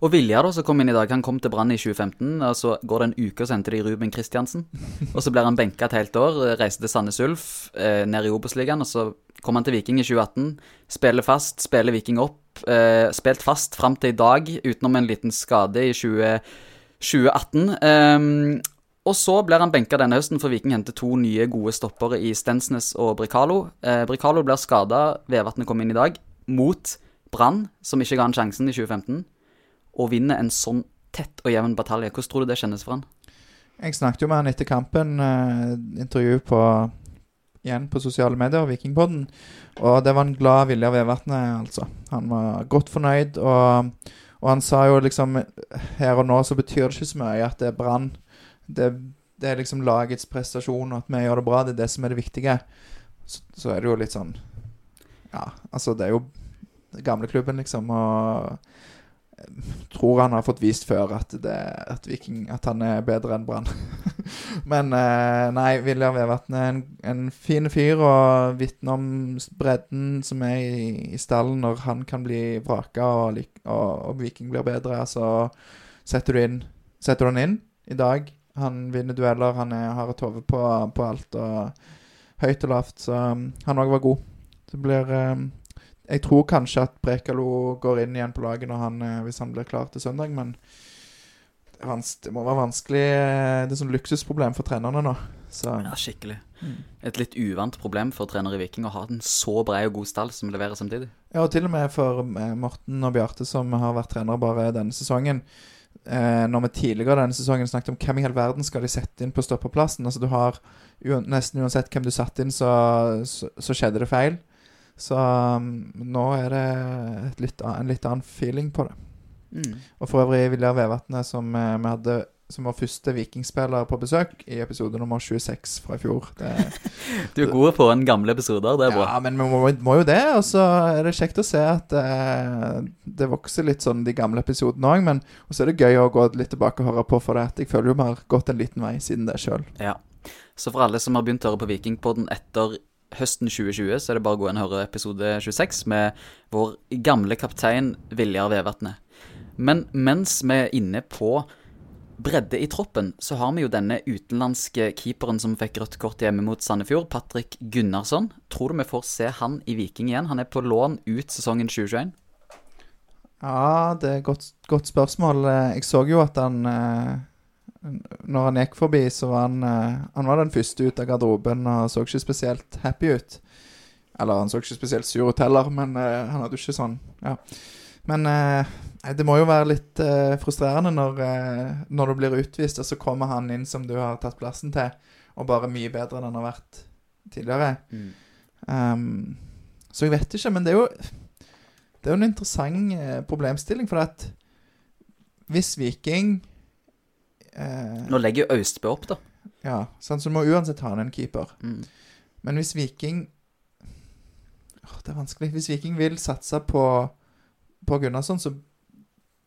Og 0.00 0.10
Vilja, 0.12 0.40
da, 0.42 0.50
som 0.54 0.64
kom 0.66 0.80
inn 0.82 0.90
i 0.90 0.96
dag, 0.96 1.10
han 1.10 1.22
kom 1.22 1.38
til 1.42 1.52
Brann 1.52 1.70
i 1.74 1.78
2015. 1.78 2.42
og 2.42 2.56
Så 2.58 2.76
går 2.82 3.02
det 3.02 3.08
en 3.08 3.16
uke, 3.28 3.42
og 3.42 3.46
så 3.46 3.54
henter 3.54 3.76
de 3.76 3.82
Ruben 3.86 4.10
Kristiansen. 4.14 4.66
Og 5.14 5.22
så 5.22 5.30
blir 5.30 5.46
han 5.46 5.58
benka 5.58 5.86
et 5.86 5.96
helt 5.98 6.16
år, 6.16 6.56
reiser 6.60 6.84
til 6.84 6.92
Sandnes 6.92 7.20
Ulf, 7.20 7.46
eh, 7.74 8.04
ned 8.06 8.26
i 8.26 8.32
Obos-ligaen. 8.32 8.82
Og 8.82 8.88
så 8.88 9.08
kommer 9.42 9.60
han 9.60 9.68
til 9.68 9.76
Viking 9.78 10.00
i 10.00 10.06
2018, 10.06 10.56
spiller 10.98 11.26
fast, 11.26 11.60
spiller 11.62 11.94
Viking 11.94 12.18
opp. 12.22 12.40
Eh, 12.66 13.10
spilt 13.12 13.44
fast 13.44 13.76
fram 13.76 13.98
til 14.00 14.14
i 14.14 14.16
dag, 14.16 14.48
utenom 14.64 14.96
en 14.96 15.10
liten 15.10 15.34
skade 15.34 15.82
i 15.90 15.92
20, 15.92 16.40
2018. 17.00 17.76
Um, 17.82 18.60
og 19.06 19.14
så 19.14 19.36
blir 19.46 19.62
han 19.62 19.70
benka 19.70 19.98
denne 20.00 20.18
høsten, 20.18 20.40
for 20.42 20.50
Viking 20.50 20.74
henter 20.74 20.96
to 20.96 21.12
nye 21.20 21.46
gode 21.50 21.74
stoppere 21.76 22.18
i 22.18 22.32
Stensnes 22.34 22.90
og 22.98 23.14
Bricalo. 23.20 23.68
Eh, 23.86 24.02
Bricalo 24.08 24.42
blir 24.42 24.58
skada, 24.58 25.20
Vevatnet 25.30 25.68
kom 25.68 25.78
inn 25.84 25.92
i 25.94 25.98
dag, 25.98 26.16
mot 26.50 26.96
Brann, 27.30 27.68
som 27.86 28.02
ikke 28.02 28.18
ga 28.18 28.26
han 28.26 28.34
sjansen 28.34 28.66
i 28.66 28.74
2015 28.74 29.22
og 29.96 30.10
vinner 30.10 30.40
en 30.40 30.50
sånn 30.52 30.82
tett 31.14 31.38
og 31.44 31.54
jevn 31.54 31.76
batalje. 31.78 32.10
Hvordan 32.10 32.32
tror 32.32 32.44
du 32.44 32.50
det 32.50 32.58
kjennes 32.60 32.82
for 32.82 32.96
han? 32.96 33.06
jeg 33.76 33.96
snakket 33.96 34.24
jo 34.24 34.28
med 34.30 34.40
han 34.40 34.50
etter 34.50 34.68
kampen. 34.68 35.18
Eh, 35.20 35.72
intervju 36.04 36.40
på 36.48 36.60
igjen 37.66 37.88
på 37.90 38.00
sosiale 38.00 38.38
medier, 38.38 38.66
Vikingpodden. 38.68 39.26
Og 39.82 40.04
det 40.04 40.14
var 40.14 40.24
en 40.24 40.36
glad 40.38 40.70
Viljar 40.70 40.94
Vevatnet, 40.94 41.66
altså. 41.66 41.88
Han 42.12 42.30
var 42.30 42.64
godt 42.70 42.92
fornøyd, 42.92 43.40
og, 43.42 43.90
og 44.42 44.50
han 44.50 44.62
sa 44.64 44.82
jo 44.86 44.98
liksom 45.00 45.38
Her 45.98 46.20
og 46.20 46.26
nå 46.28 46.38
så 46.44 46.56
betyr 46.58 46.88
det 46.88 46.98
ikke 46.98 47.08
så 47.12 47.20
mye 47.22 47.46
at 47.46 47.60
det 47.60 47.70
er 47.70 47.76
Brann. 47.76 48.10
Det, 48.66 48.90
det 49.40 49.50
er 49.50 49.60
liksom 49.60 49.84
lagets 49.86 50.28
prestasjon, 50.28 50.92
og 50.92 51.04
at 51.04 51.12
vi 51.12 51.22
gjør 51.24 51.40
det 51.40 51.46
bra. 51.46 51.62
Det 51.64 51.74
er 51.74 51.80
det 51.82 51.90
som 51.92 52.04
er 52.04 52.12
det 52.12 52.20
viktige. 52.20 52.58
Så, 53.26 53.40
så 53.56 53.72
er 53.72 53.80
det 53.80 53.90
jo 53.90 53.98
litt 53.98 54.14
sånn 54.14 54.36
Ja, 55.32 55.50
altså, 55.72 55.94
det 55.96 56.06
er 56.06 56.14
jo 56.14 56.24
gamleklubben, 57.04 57.58
liksom, 57.60 57.90
og 57.90 58.56
tror 59.92 60.20
han 60.20 60.32
har 60.32 60.42
fått 60.42 60.62
vist 60.62 60.86
før 60.88 61.12
at, 61.16 61.34
det, 61.42 61.56
at, 61.92 62.06
Viking, 62.08 62.46
at 62.52 62.64
han 62.68 62.82
er 62.84 63.04
bedre 63.06 63.36
enn 63.36 63.44
Brann. 63.46 63.68
Men 64.72 64.94
eh, 64.96 65.48
nei, 65.54 65.70
William 65.84 66.16
Vevatn 66.16 66.56
er 66.56 66.70
en, 66.70 66.80
en 67.06 67.26
fin 67.32 67.68
fyr 67.72 68.00
og 68.00 68.56
vitner 68.60 68.96
om 68.96 69.10
bredden 69.58 70.22
som 70.26 70.44
er 70.46 70.56
i, 70.62 70.88
i 71.14 71.20
stallen 71.20 71.60
når 71.64 71.84
han 71.84 72.06
kan 72.08 72.24
bli 72.26 72.58
vraka 72.64 73.06
og, 73.26 73.42
og, 73.64 73.90
og 74.10 74.18
Viking 74.22 74.50
blir 74.52 74.66
bedre. 74.66 75.02
Så 75.10 75.50
setter 76.06 76.36
du 76.36 76.42
inn 76.44 76.58
Setter 77.06 77.28
du 77.28 77.34
han 77.34 77.38
inn 77.38 77.58
i 77.92 77.94
dag. 77.94 78.30
Han 78.56 78.86
vinner 78.90 79.14
dueller, 79.14 79.52
han 79.54 79.72
er, 79.76 79.90
har 79.94 80.08
et 80.10 80.22
hode 80.24 80.40
på, 80.48 80.58
på 80.96 81.04
alt 81.04 81.36
og 81.38 81.76
høyt 82.42 82.64
og 82.64 82.72
lavt. 82.72 82.94
Så 83.04 83.12
um, 83.12 83.50
han 83.66 83.82
òg 83.82 83.92
var 83.92 84.02
god. 84.02 84.22
Det 84.72 84.80
blir 84.82 85.12
um, 85.12 85.44
jeg 86.06 86.22
tror 86.24 86.46
kanskje 86.48 86.86
at 86.86 86.98
Brekalo 87.02 87.76
går 87.82 88.04
inn 88.04 88.16
igjen 88.16 88.34
på 88.36 88.44
laget 88.44 88.70
når 88.70 88.82
han, 88.82 89.00
eh, 89.02 89.22
hvis 89.26 89.40
han 89.42 89.52
blir 89.54 89.68
klar 89.68 89.90
til 89.92 90.02
søndag, 90.04 90.30
men 90.34 90.54
det, 91.76 91.86
det 92.24 92.32
må 92.32 92.44
være 92.46 92.62
vanskelig 92.62 93.04
eh, 93.04 93.62
Det 93.66 93.74
er 93.74 93.80
sånn 93.82 93.94
luksusproblem 93.94 94.56
for 94.56 94.66
trenerne 94.68 95.02
nå. 95.04 95.14
Så 95.52 95.72
Ja, 95.84 95.94
skikkelig. 95.98 96.38
Mm. 96.62 96.78
Et 97.08 97.18
litt 97.20 97.36
uvant 97.36 97.76
problem 97.80 98.10
for 98.16 98.28
trener 98.30 98.54
i 98.56 98.60
Viking 98.60 98.86
å 98.88 98.92
ha 98.94 99.04
en 99.10 99.20
så 99.24 99.60
bred 99.66 99.90
og 99.90 100.00
god 100.00 100.10
stall 100.10 100.32
som 100.34 100.50
leverer 100.52 100.78
samtidig. 100.78 101.10
Ja, 101.34 101.44
og 101.44 101.50
til 101.52 101.68
og 101.68 101.72
med 101.74 101.90
for 101.94 102.24
eh, 102.24 102.54
Morten 102.58 103.04
og 103.04 103.16
Bjarte, 103.16 103.46
som 103.48 103.72
har 103.76 103.96
vært 103.96 104.14
trenere 104.14 104.40
bare 104.40 104.70
denne 104.74 104.96
sesongen. 104.96 105.42
Eh, 106.04 106.44
når 106.48 106.66
vi 106.66 106.72
tidligere 106.80 107.22
denne 107.22 107.36
sesongen 107.36 107.68
snakket 107.68 107.94
om 107.94 108.00
hvem 108.00 108.20
i 108.20 108.26
hele 108.26 108.36
verden 108.36 108.66
skal 108.66 108.84
de 108.84 108.90
sette 108.92 109.24
inn 109.24 109.32
på 109.34 109.42
stoppeplassen 109.42 110.06
Altså 110.06 110.20
Du 110.22 110.28
har 110.30 110.60
nesten 111.02 111.64
uansett 111.64 111.88
hvem 111.90 112.04
du 112.04 112.12
satte 112.14 112.44
inn, 112.44 112.52
så, 112.54 112.68
så, 113.26 113.48
så 113.58 113.74
skjedde 113.76 114.02
det 114.02 114.10
feil. 114.10 114.36
Så 114.96 115.16
um, 115.16 115.90
nå 115.94 116.28
er 116.38 116.48
det 116.52 116.66
et 117.30 117.42
litt, 117.44 117.64
en 117.64 117.90
litt 117.90 118.08
annen 118.08 118.24
feeling 118.24 118.70
på 118.72 118.88
det. 118.88 118.96
Mm. 119.56 119.74
Og 120.00 120.08
for 120.10 120.24
øvrig 120.24 120.48
Viljar 120.54 120.76
Vevatnet, 120.76 121.28
som 121.28 121.52
uh, 121.52 121.76
vi 121.76 121.92
hadde 121.92 122.22
som 122.48 122.66
var 122.68 122.76
første 122.78 123.10
vikingspiller 123.10 123.86
på 123.90 123.98
besøk 123.98 124.44
i 124.46 124.60
episode 124.62 124.98
nummer 125.00 125.18
26 125.22 125.80
fra 125.82 125.96
i 125.96 126.02
fjor. 126.02 126.28
Det, 126.38 126.52
Du 127.34 127.42
er 127.42 127.50
god 127.50 127.74
på 127.78 127.88
en 127.90 128.04
gamle 128.06 128.36
episoder, 128.36 128.78
det 128.78 128.86
er 128.86 128.94
bra. 128.94 129.08
ja, 129.08 129.18
men 129.22 129.38
vi 129.40 129.48
må, 129.50 129.62
må 129.82 129.96
jo 129.98 130.06
det. 130.06 130.20
Og 130.36 130.44
så 130.46 130.62
er 130.94 131.02
det 131.08 131.16
kjekt 131.18 131.40
å 131.42 131.46
se 131.46 131.58
at 131.58 131.94
eh, 131.98 132.84
det 133.02 133.30
vokser 133.32 133.66
litt 133.66 133.82
sånn 133.82 134.04
de 134.06 134.14
gamle 134.16 134.44
episodene 134.46 134.94
òg. 134.94 135.02
Men 135.08 135.22
så 135.50 135.64
er 135.64 135.72
det 135.72 135.82
gøy 135.82 135.98
å 136.04 136.10
gå 136.14 136.28
litt 136.38 136.52
tilbake 136.54 136.84
og 136.84 136.92
høre 136.92 137.06
på, 137.10 137.20
for 137.24 137.38
det 137.38 137.48
at 137.50 137.62
jeg 137.62 137.70
føler 137.72 137.90
jo 137.90 137.98
vi 137.98 138.10
har 138.12 138.22
gått 138.36 138.52
en 138.52 138.62
liten 138.62 138.86
vei 138.86 138.94
siden 139.02 139.26
det 139.26 139.40
sjøl. 139.42 139.66
Ja. 139.82 139.98
Så 140.56 140.70
for 140.70 140.86
alle 140.86 141.02
som 141.02 141.18
har 141.18 141.26
begynt 141.26 141.44
å 141.44 141.50
høre 141.50 141.64
på 141.64 141.70
Vikingpodden 141.72 142.30
etter 142.32 142.78
høsten 143.14 143.50
2020, 143.50 144.00
så 144.02 144.12
er 144.12 144.18
det 144.18 144.24
bare 144.26 144.38
å 144.38 144.40
gå 144.42 144.48
inn 144.50 144.58
og 144.60 144.72
høre 144.72 144.86
episode 144.86 145.36
26 145.44 145.84
med 145.92 146.16
vår 146.54 146.74
gamle 147.06 147.38
kaptein 147.38 147.94
Viljar 148.10 148.50
Vevatnet. 148.52 148.98
Men 149.56 149.86
mens 149.92 150.42
vi 150.44 150.58
er 150.66 150.74
inne 150.76 151.00
på 151.00 151.38
bredde 152.16 152.58
i 152.60 152.68
troppen, 152.72 153.12
så 153.18 153.36
har 153.40 153.52
vi 153.56 153.64
jo 153.64 153.72
denne 153.72 154.00
utenlandske 154.06 154.90
keeperen 154.96 155.40
som 155.40 155.56
fikk 155.60 155.80
rødt 155.82 155.98
kort 156.00 156.22
hjemme 156.24 156.44
mot 156.44 156.62
Sandefjord, 156.64 157.08
Patrick 157.12 157.58
Gunnarsson. 157.60 158.30
Tror 158.52 158.72
du 158.72 158.80
vi 158.80 158.88
får 158.88 159.04
se 159.08 159.30
han 159.40 159.60
i 159.68 159.76
Viking 159.78 160.10
igjen? 160.10 160.30
Han 160.30 160.40
er 160.40 160.48
på 160.48 160.64
lån 160.64 161.00
ut 161.06 161.32
sesongen 161.32 161.68
2021. 161.68 162.14
Ja, 163.44 163.94
det 164.00 164.08
er 164.10 164.20
et 164.20 164.24
godt, 164.24 164.48
godt 164.68 164.88
spørsmål. 164.88 165.44
Jeg 165.76 165.84
så 165.84 166.06
jo 166.08 166.22
at 166.24 166.38
han 166.40 166.64
eh, 166.70 167.18
Når 168.26 168.48
han 168.48 168.58
gikk 168.60 168.76
forbi, 168.78 169.02
så 169.12 169.28
var 169.30 169.46
han 169.46 169.62
eh, 169.66 169.98
Han 170.14 170.28
var 170.30 170.40
den 170.40 170.52
første 170.54 170.86
ut 170.86 171.00
av 171.02 171.08
garderoben 171.10 171.66
og 171.70 171.90
så 171.92 172.04
ikke 172.06 172.22
spesielt 172.22 172.78
happy 172.82 173.12
ut. 173.14 173.38
Eller 174.18 174.40
han 174.40 174.50
så 174.50 174.62
ikke 174.62 174.78
spesielt 174.78 175.08
sur 175.08 175.28
ut 175.28 175.42
heller, 175.42 175.70
men 175.70 175.96
eh, 176.00 176.24
han 176.30 176.42
hadde 176.42 176.56
jo 176.56 176.62
ikke 176.62 176.78
sånn 176.80 176.98
Ja. 177.24 177.36
Men 178.06 178.26
eh, 178.30 178.74
det 179.18 179.26
må 179.26 179.36
jo 179.38 179.46
være 179.46 179.68
litt 179.70 180.00
frustrerende 180.42 180.90
når, 180.90 181.18
når 181.94 182.10
du 182.10 182.14
blir 182.18 182.36
utvist, 182.40 182.80
og 182.82 182.86
så 182.86 182.98
kommer 182.98 183.30
han 183.30 183.50
inn 183.54 183.66
som 183.66 183.84
du 183.86 183.92
har 183.98 184.16
tatt 184.22 184.38
plassen 184.38 184.72
til, 184.74 184.88
og 185.38 185.46
bare 185.46 185.70
mye 185.70 185.92
bedre 185.94 186.18
enn 186.18 186.26
han 186.26 186.38
har 186.40 186.46
vært 186.48 186.80
tidligere. 187.30 187.68
Um, 188.66 189.36
så 189.94 190.08
jeg 190.08 190.14
vet 190.16 190.34
ikke, 190.34 190.50
men 190.56 190.66
det 190.66 190.72
er 190.72 190.78
jo 190.80 190.88
Det 190.90 192.10
er 192.10 192.16
jo 192.16 192.18
en 192.18 192.26
interessant 192.26 193.28
problemstilling, 193.30 193.86
for 193.86 194.02
at 194.02 194.26
hvis 195.46 195.76
Viking 195.78 196.40
eh, 197.56 197.96
Nå 198.10 198.20
legger 198.20 198.44
jo 198.44 198.58
Austbø 198.58 198.92
opp, 198.92 199.08
da. 199.10 199.18
Ja, 199.66 199.80
sant, 200.00 200.22
så 200.22 200.30
du 200.30 200.36
må 200.36 200.44
uansett 200.46 200.82
ha 200.84 200.92
en 200.94 201.10
keeper. 201.10 201.50
Mm. 201.62 201.82
Men 202.46 202.60
hvis 202.60 202.76
Viking 202.76 203.26
Åh, 204.86 204.98
Det 205.02 205.10
er 205.10 205.18
vanskelig. 205.18 205.50
Hvis 205.50 205.68
Viking 205.68 205.96
vil 205.98 206.18
satse 206.18 206.60
på, 206.62 207.08
på 207.86 207.98
Gunnarsson, 207.98 208.38
så 208.38 208.52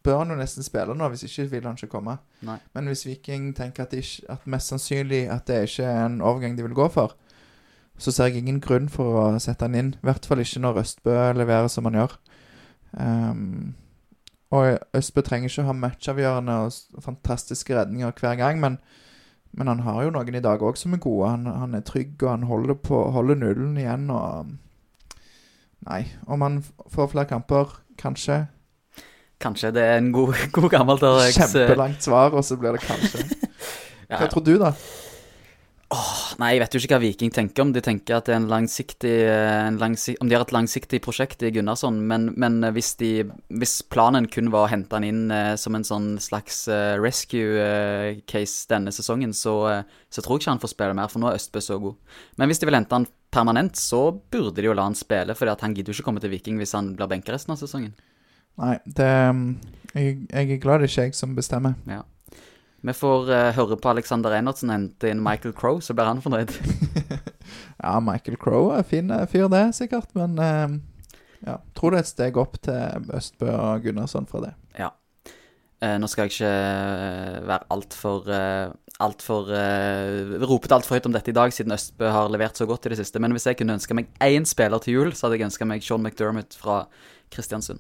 bør 0.04 0.17
han 0.17 0.34
jo 0.34 0.36
nesten 0.36 0.63
spille 0.63 0.95
nå. 0.95 1.08
Hvis 1.13 1.24
ikke 1.24 1.48
vil 1.52 1.67
han 1.67 1.78
ikke 1.80 1.93
komme. 1.93 2.17
Nei. 2.43 2.58
Men 2.76 2.91
hvis 2.91 3.06
Viking 3.08 3.54
tenker 3.56 3.86
at, 3.86 3.93
ikke, 3.95 4.26
at 4.36 4.48
mest 4.48 4.74
sannsynlig 4.74 5.30
at 5.32 5.48
det 5.48 5.62
ikke 5.69 5.88
er 5.88 6.06
en 6.06 6.22
overgang 6.22 6.58
de 6.58 6.65
vil 6.67 6.76
gå 6.76 6.88
for, 6.91 7.15
så 8.00 8.12
ser 8.12 8.30
jeg 8.30 8.43
ingen 8.43 8.62
grunn 8.63 8.88
for 8.91 9.19
å 9.19 9.39
sette 9.43 9.67
han 9.67 9.76
inn. 9.76 9.93
I 10.00 10.08
hvert 10.08 10.28
fall 10.28 10.43
ikke 10.43 10.62
når 10.63 10.82
Østbø 10.84 11.15
leverer 11.36 11.67
som 11.72 11.88
han 11.88 12.00
gjør. 12.00 12.15
Ehm, 13.00 13.74
og 14.49 14.79
Østbø 14.97 15.21
trenger 15.21 15.51
ikke 15.51 15.62
å 15.62 15.67
ha 15.67 15.75
matchavgjørende 15.77 16.55
og 16.65 17.03
fantastiske 17.05 17.75
redninger 17.77 18.15
hver 18.17 18.39
gang, 18.39 18.59
men, 18.59 18.79
Men 19.51 19.67
han 19.67 19.79
har 19.81 20.03
jo 20.03 20.09
noen 20.13 20.35
i 20.35 20.41
dag 20.45 20.62
òg 20.62 20.77
som 20.77 20.93
er 20.93 21.01
gode. 21.01 21.29
Han, 21.29 21.45
han 21.49 21.73
er 21.73 21.81
trygg, 21.81 22.21
og 22.21 22.29
han 22.29 22.43
holder, 22.45 22.75
på, 22.85 22.99
holder 23.12 23.35
nullen 23.35 23.77
igjen. 23.81 24.09
Og 24.13 24.51
Nei, 25.88 26.03
om 26.27 26.41
han 26.43 26.59
får 26.91 27.07
flere 27.13 27.25
kamper, 27.25 27.71
kanskje. 27.97 28.43
Kanskje 29.41 29.71
det 29.71 29.83
er 29.83 29.97
en 29.97 30.12
god, 30.13 30.35
god 30.57 30.69
gammel 30.69 31.01
eh, 31.01 31.31
Kjempelangt 31.33 32.03
svar, 32.03 32.35
og 32.35 32.43
så 32.45 32.59
blir 32.59 32.75
det 32.77 32.83
kanskje. 32.83 33.23
Hva 34.09 34.27
tror 34.29 34.43
du, 34.45 34.57
da? 34.62 34.73
Nei, 35.89 36.52
jeg 36.54 36.62
vet 36.62 36.75
jo 36.75 36.80
ikke 36.84 36.93
hva 36.93 37.02
Viking 37.02 37.32
tenker 37.34 37.63
om. 37.63 37.71
De 37.73 37.82
tenker 37.82 38.19
at 38.19 38.28
det 38.30 38.36
er 38.36 38.39
en 38.43 38.49
langsiktig, 38.52 39.13
eh, 39.25 39.62
en 39.65 39.80
langsiktig 39.82 40.21
Om 40.21 40.30
de 40.30 40.36
har 40.38 40.43
et 40.45 40.54
langsiktig 40.54 40.99
prosjekt 41.02 41.41
i 41.41 41.49
Gunnarsson, 41.56 41.97
men, 42.12 42.30
men 42.38 42.62
hvis, 42.75 42.91
de, 42.99 43.25
hvis 43.49 43.80
planen 43.89 44.30
kun 44.30 44.52
var 44.54 44.67
å 44.67 44.69
hente 44.69 44.93
han 44.93 45.08
inn 45.08 45.23
eh, 45.34 45.56
som 45.58 45.73
en 45.73 45.88
sånn 45.88 46.12
slags 46.21 46.67
eh, 46.69 46.93
rescue 47.02 47.58
eh, 47.58 48.21
case 48.30 48.69
denne 48.69 48.93
sesongen, 48.93 49.34
så, 49.34 49.56
eh, 49.71 49.97
så 50.13 50.21
tror 50.21 50.38
jeg 50.38 50.45
ikke 50.45 50.54
han 50.54 50.62
får 50.62 50.73
spille 50.75 50.99
mer, 50.99 51.10
for 51.10 51.23
nå 51.23 51.32
er 51.32 51.41
Østbø 51.41 51.63
så 51.65 51.80
god. 51.82 51.97
Men 52.38 52.52
hvis 52.52 52.62
de 52.62 52.69
vil 52.69 52.78
hente 52.78 52.99
han 52.99 53.10
permanent, 53.34 53.82
så 53.82 54.04
burde 54.13 54.62
de 54.62 54.69
jo 54.69 54.78
la 54.78 54.86
han 54.86 54.97
spille, 54.97 55.34
for 55.38 55.49
han 55.49 55.73
gidder 55.73 55.89
jo 55.89 55.97
ikke 55.97 56.12
komme 56.12 56.21
til 56.21 56.34
Viking 56.36 56.62
hvis 56.62 56.78
han 56.78 56.93
blir 56.99 57.10
benka 57.10 57.34
resten 57.34 57.58
av 57.58 57.62
sesongen. 57.62 57.97
Nei, 58.60 58.78
det 58.86 59.10
jeg, 59.10 60.15
jeg 60.30 60.54
er 60.54 60.62
glad 60.62 60.84
det 60.84 60.91
ikke 60.91 61.02
er 61.08 61.10
jeg 61.10 61.17
som 61.17 61.34
bestemmer. 61.38 61.78
Ja. 61.89 62.04
Vi 62.85 62.95
får 62.95 63.31
uh, 63.31 63.49
høre 63.57 63.77
på 63.79 63.91
Alexander 63.91 64.35
Einertsen 64.37 64.71
hente 64.71 65.11
inn 65.11 65.23
Michael 65.23 65.55
Crowe, 65.57 65.81
så 65.83 65.95
blir 65.97 66.09
han 66.09 66.23
fornøyd. 66.23 66.55
Ja, 67.79 67.95
Michael 68.03 68.35
Crowe 68.37 68.75
er 68.75 68.83
fin 68.85 69.09
eh, 69.09 69.23
fyr, 69.31 69.47
det, 69.49 69.61
sikkert. 69.73 70.11
Men 70.13 70.35
uh, 70.37 70.75
ja, 71.47 71.55
tror 71.73 71.95
det 71.95 72.01
er 72.01 72.05
et 72.05 72.11
steg 72.11 72.37
opp 72.37 72.59
til 72.61 73.07
Østbø 73.15 73.47
og 73.55 73.85
Gunnarsson 73.87 74.27
fra 74.29 74.43
det. 74.43 74.51
Eh, 75.79 75.95
nå 75.95 76.09
skal 76.11 76.27
jeg 76.27 76.33
ikke 76.33 77.47
være 77.47 77.67
altfor 77.71 78.25
uh, 78.27 78.71
Altfor 78.99 79.47
uh, 79.47 80.33
Ropet 80.43 80.73
altfor 80.75 80.97
høyt 80.97 81.05
om 81.07 81.13
dette 81.15 81.31
i 81.31 81.35
dag, 81.37 81.53
siden 81.55 81.71
Østbø 81.71 82.09
har 82.11 82.27
levert 82.27 82.59
så 82.59 82.67
godt 82.67 82.89
i 82.89 82.91
det 82.91 82.97
siste. 82.99 83.21
Men 83.23 83.31
hvis 83.31 83.47
jeg 83.47 83.55
kunne 83.61 83.77
ønske 83.77 83.95
meg 83.95 84.09
én 84.19 84.43
spiller 84.43 84.83
til 84.83 84.97
jul, 84.97 85.13
så 85.15 85.27
hadde 85.27 85.39
jeg 85.39 85.47
ønska 85.47 85.67
meg 85.69 85.85
Sean 85.85 86.03
McDermott 86.03 86.57
fra 86.59 86.81
Kristiansund. 87.31 87.79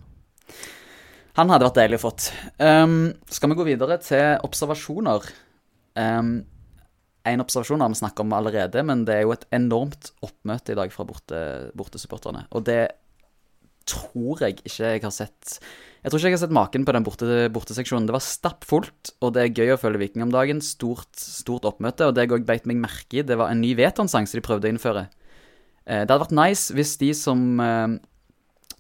Han 1.37 1.51
hadde 1.51 1.67
vært 1.67 1.81
deilig 1.81 1.99
å 1.99 2.05
fått. 2.07 2.29
Um, 2.57 3.11
skal 3.29 3.51
vi 3.51 3.59
gå 3.59 3.67
videre 3.67 3.99
til 4.01 4.39
observasjoner? 4.45 5.27
Um, 5.99 6.39
en 7.29 7.43
observasjon 7.43 7.83
har 7.83 7.91
vi 7.91 7.99
snakket 7.99 8.23
om 8.23 8.33
allerede, 8.37 8.83
men 8.87 9.03
det 9.07 9.17
er 9.17 9.27
jo 9.27 9.35
et 9.35 9.45
enormt 9.55 10.11
oppmøte 10.25 10.73
i 10.73 10.79
dag 10.79 10.91
fra 10.93 11.05
borte, 11.07 11.43
bortesupporterne. 11.77 12.45
Og 12.55 12.65
det 12.67 12.81
tror 13.89 14.43
jeg 14.43 14.59
ikke 14.59 14.91
jeg 14.93 15.01
har 15.01 15.13
sett 15.13 15.55
Jeg 16.03 16.11
tror 16.11 16.19
ikke 16.19 16.29
jeg 16.29 16.37
har 16.37 16.43
sett 16.43 16.55
maken 16.55 16.85
på 16.87 16.93
den 16.95 17.03
borte, 17.03 17.39
borteseksjonen. 17.51 18.05
Det 18.07 18.15
var 18.15 18.23
stappfullt, 18.23 19.13
og 19.19 19.33
det 19.35 19.41
er 19.43 19.57
gøy 19.57 19.73
å 19.75 19.79
følge 19.81 19.99
Viking 19.99 20.23
om 20.23 20.31
dagen. 20.31 20.61
Stort, 20.63 21.11
stort 21.19 21.67
oppmøte. 21.67 22.07
Og 22.07 22.15
det 22.15 22.23
jeg 22.23 22.37
òg 22.37 22.45
beit 22.47 22.69
meg 22.69 22.79
merke 22.79 23.19
i, 23.19 23.25
det 23.25 23.35
var 23.39 23.51
en 23.51 23.59
ny 23.59 23.73
Veton-sang 23.75 24.29
som 24.29 24.39
de 24.39 24.45
prøvde 24.45 24.69
å 24.69 24.71
innføre. 24.71 25.09
Eh, 25.83 26.05
det 26.05 26.07
hadde 26.07 26.23
vært 26.23 26.37
nice 26.39 26.71
hvis 26.75 26.95
de 27.01 27.11
som 27.17 27.43
eh, 27.59 27.97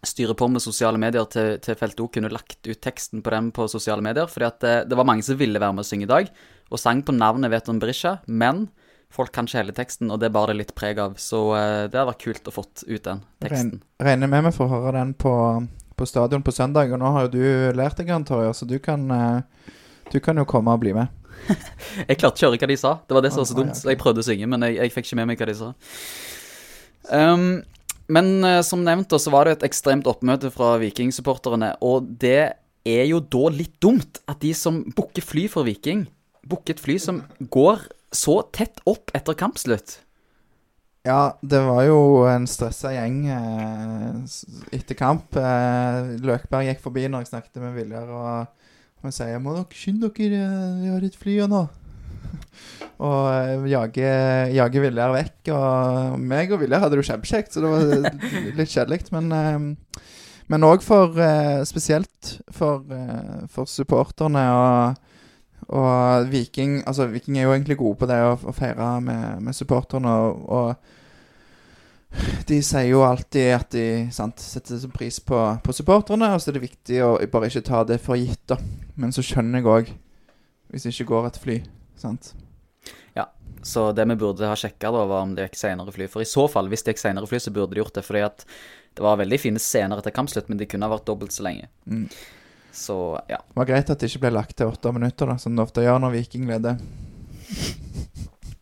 styrer 0.05 0.37
på 0.37 0.47
med 0.47 0.63
sosiale 0.63 0.99
medier 1.01 1.25
til, 1.31 1.57
til 1.63 1.75
Felt 1.79 1.99
O, 1.99 2.07
kunne 2.11 2.31
lagt 2.31 2.67
ut 2.67 2.81
teksten 2.81 3.23
på 3.23 3.33
den 3.33 3.49
på 3.55 3.67
sosiale 3.71 4.03
medier. 4.05 4.29
fordi 4.31 4.47
at 4.47 4.59
det, 4.63 4.75
det 4.89 4.99
var 4.99 5.07
mange 5.07 5.25
som 5.25 5.39
ville 5.39 5.59
være 5.59 5.75
med 5.75 5.83
å 5.83 5.89
synge 5.89 6.07
i 6.07 6.11
dag, 6.11 6.29
og 6.69 6.79
sang 6.79 7.01
på 7.03 7.15
navnet 7.15 7.51
Veton 7.51 7.81
Berisha, 7.81 8.19
men 8.27 8.67
folk 9.13 9.33
kan 9.33 9.49
ikke 9.49 9.59
hele 9.59 9.75
teksten, 9.75 10.11
og 10.13 10.21
det 10.21 10.31
bar 10.33 10.51
det 10.51 10.59
litt 10.59 10.73
preg 10.77 11.01
av. 11.01 11.17
Så 11.21 11.41
eh, 11.57 11.87
det 11.89 11.97
hadde 11.97 12.09
vært 12.11 12.23
kult 12.23 12.49
å 12.49 12.53
fått 12.53 12.85
ut 12.85 13.03
den 13.03 13.23
teksten. 13.43 13.79
Regner 14.05 14.31
med 14.31 14.45
vi 14.49 14.55
får 14.55 14.71
høre 14.71 14.95
den 14.99 15.15
på, 15.17 15.33
på 15.97 16.09
stadion 16.09 16.45
på 16.45 16.53
søndag. 16.55 16.93
Og 16.93 17.01
nå 17.01 17.13
har 17.15 17.27
jo 17.27 17.33
du 17.33 17.77
lært 17.77 17.99
deg 17.99 18.11
den, 18.13 18.27
Torjer, 18.27 18.53
så 18.53 18.69
du 18.69 18.77
kan, 18.83 19.09
eh, 19.11 19.73
du 20.13 20.19
kan 20.23 20.37
jo 20.37 20.45
komme 20.49 20.77
og 20.77 20.83
bli 20.83 20.93
med. 20.97 21.09
Jeg 22.09 22.19
klarte 22.19 22.37
ikke 22.37 22.45
å 22.45 22.51
høre 22.51 22.61
hva 22.61 22.71
de 22.71 22.79
sa. 22.79 22.93
Det 23.07 23.17
var 23.17 23.25
det 23.25 23.33
som 23.33 23.43
var 23.43 23.49
så 23.49 23.57
dumt. 23.57 23.77
Så 23.79 23.89
jeg 23.89 23.99
prøvde 24.01 24.21
å 24.21 24.27
synge, 24.27 24.47
men 24.51 24.65
jeg, 24.67 24.75
jeg 24.75 24.91
fikk 24.91 25.07
ikke 25.07 25.17
med 25.21 25.29
meg 25.29 25.39
hva 25.39 25.47
de 25.47 25.53
sa. 25.55 25.69
Um, 27.15 27.45
men 28.09 28.43
eh, 28.43 28.61
som 28.65 28.83
nevnt, 28.85 29.13
så 29.13 29.33
var 29.33 29.45
det 29.45 29.57
et 29.59 29.69
ekstremt 29.69 30.09
oppmøte 30.09 30.51
fra 30.53 30.75
Viking-supporterne. 30.81 31.75
Og 31.85 32.09
det 32.21 32.55
er 32.87 33.05
jo 33.09 33.21
da 33.21 33.49
litt 33.53 33.77
dumt 33.83 34.21
at 34.29 34.41
de 34.41 34.53
som 34.57 34.81
booker 34.97 35.25
fly 35.25 35.47
for 35.51 35.67
Viking, 35.67 36.07
booker 36.49 36.75
et 36.75 36.83
fly 36.83 36.97
som 37.01 37.23
går 37.53 37.85
så 38.15 38.41
tett 38.55 38.81
opp 38.89 39.13
etter 39.13 39.37
kampslutt. 39.37 39.99
Ja, 41.07 41.37
det 41.41 41.61
var 41.63 41.83
jo 41.87 41.99
en 42.27 42.43
stressa 42.49 42.91
gjeng 42.91 43.21
eh, 43.31 44.17
etter 44.75 44.97
kamp. 44.99 45.37
Eh, 45.39 46.15
Løkberg 46.25 46.67
gikk 46.67 46.81
forbi 46.83 47.05
når 47.07 47.23
jeg 47.23 47.31
snakket 47.31 47.61
med 47.63 47.77
Viljar, 47.77 48.09
og 48.11 49.05
han 49.05 49.15
sier 49.15 49.39
'Må 49.39 49.55
dere 49.55 49.71
skynde 49.71 50.09
dere, 50.11 50.41
eh, 50.43 50.81
vi 50.81 50.91
har 50.91 51.05
et 51.05 51.15
fly 51.15 51.37
nå'. 51.47 51.67
Og 52.99 53.67
jage, 53.71 54.13
jage 54.55 54.83
Viljar 54.83 55.13
vekk. 55.15 55.51
Og 55.55 56.19
meg 56.19 56.51
og 56.53 56.63
Viljar 56.63 56.83
hadde 56.83 56.97
det 56.97 57.03
jo 57.03 57.09
kjempekjekt, 57.11 57.53
så 57.55 57.63
det 57.63 57.73
var 57.73 58.55
litt 58.59 58.73
kjedelig. 58.73 59.05
Men 59.15 59.35
eh, 59.35 59.59
men 60.49 60.65
òg 60.65 60.81
for 60.81 61.13
eh, 61.21 61.61
Spesielt 61.69 62.39
for, 62.53 62.81
eh, 62.93 63.45
for 63.53 63.69
supporterne 63.69 64.49
og 64.55 65.05
og 65.69 66.31
Viking 66.31 66.79
Altså, 66.87 67.05
Viking 67.05 67.37
er 67.37 67.43
jo 67.43 67.51
egentlig 67.53 67.77
gode 67.77 67.99
på 67.99 68.07
det 68.09 68.15
å, 68.25 68.31
å 68.41 68.53
feire 68.55 69.01
med, 69.05 69.43
med 69.45 69.53
supporterne, 69.53 70.09
og, 70.09 70.49
og 70.49 70.75
de 72.49 72.57
sier 72.65 72.87
jo 72.89 73.03
alltid 73.05 73.51
at 73.53 73.69
de 73.75 73.83
sant, 74.09 74.41
setter 74.41 74.81
pris 74.89 75.19
på, 75.21 75.37
på 75.61 75.75
supporterne, 75.75 76.31
og 76.33 76.41
så 76.41 76.49
er 76.49 76.57
det 76.57 76.63
viktig 76.63 77.03
å 77.05 77.11
bare 77.29 77.51
ikke 77.51 77.67
ta 77.67 77.83
det 77.85 77.99
for 78.01 78.17
gitt, 78.17 78.41
da. 78.49 78.57
Men 78.97 79.13
så 79.13 79.21
skjønner 79.21 79.61
jeg 79.61 79.69
òg, 79.69 79.91
hvis 80.73 80.87
det 80.87 80.95
ikke 80.95 81.11
går 81.11 81.29
et 81.29 81.37
fly, 81.43 81.59
sant. 82.01 82.33
Så 83.61 83.91
det 83.91 84.05
vi 84.05 84.15
burde 84.15 84.47
ha 84.47 84.55
sjekka, 84.55 84.91
var 84.91 85.21
om 85.21 85.35
det 85.35 85.49
gikk 85.49 85.59
senere 85.59 85.91
fly. 85.91 86.07
For 86.11 86.23
i 86.23 86.27
så 86.27 86.47
fall, 86.51 86.69
hvis 86.71 86.83
det 86.85 86.95
gikk 86.95 87.01
senere 87.03 87.27
fly, 87.27 87.39
så 87.43 87.51
burde 87.51 87.75
de 87.75 87.83
gjort 87.83 87.97
det. 87.97 88.05
Fordi 88.07 88.23
at 88.23 88.45
det 88.95 89.03
var 89.03 89.19
veldig 89.19 89.39
fine 89.39 89.61
scener 89.61 89.99
etter 89.99 90.15
kampslutt, 90.15 90.49
men 90.49 90.59
de 90.59 90.67
kunne 90.69 90.87
ha 90.87 90.93
vært 90.95 91.07
dobbelt 91.09 91.35
så 91.35 91.45
lenge. 91.45 91.67
Mm. 91.85 92.07
Så 92.75 92.95
ja. 93.29 93.41
Det 93.43 93.59
var 93.59 93.67
greit 93.67 93.91
at 93.91 93.99
det 93.99 94.11
ikke 94.11 94.23
ble 94.27 94.35
lagt 94.37 94.55
til 94.59 94.71
åtte 94.71 94.93
minutter, 94.95 95.27
da, 95.29 95.35
som 95.41 95.55
det 95.55 95.65
ofte 95.65 95.83
gjør 95.83 95.99
når 96.03 96.15
Viking 96.15 96.47
leder. 96.49 96.79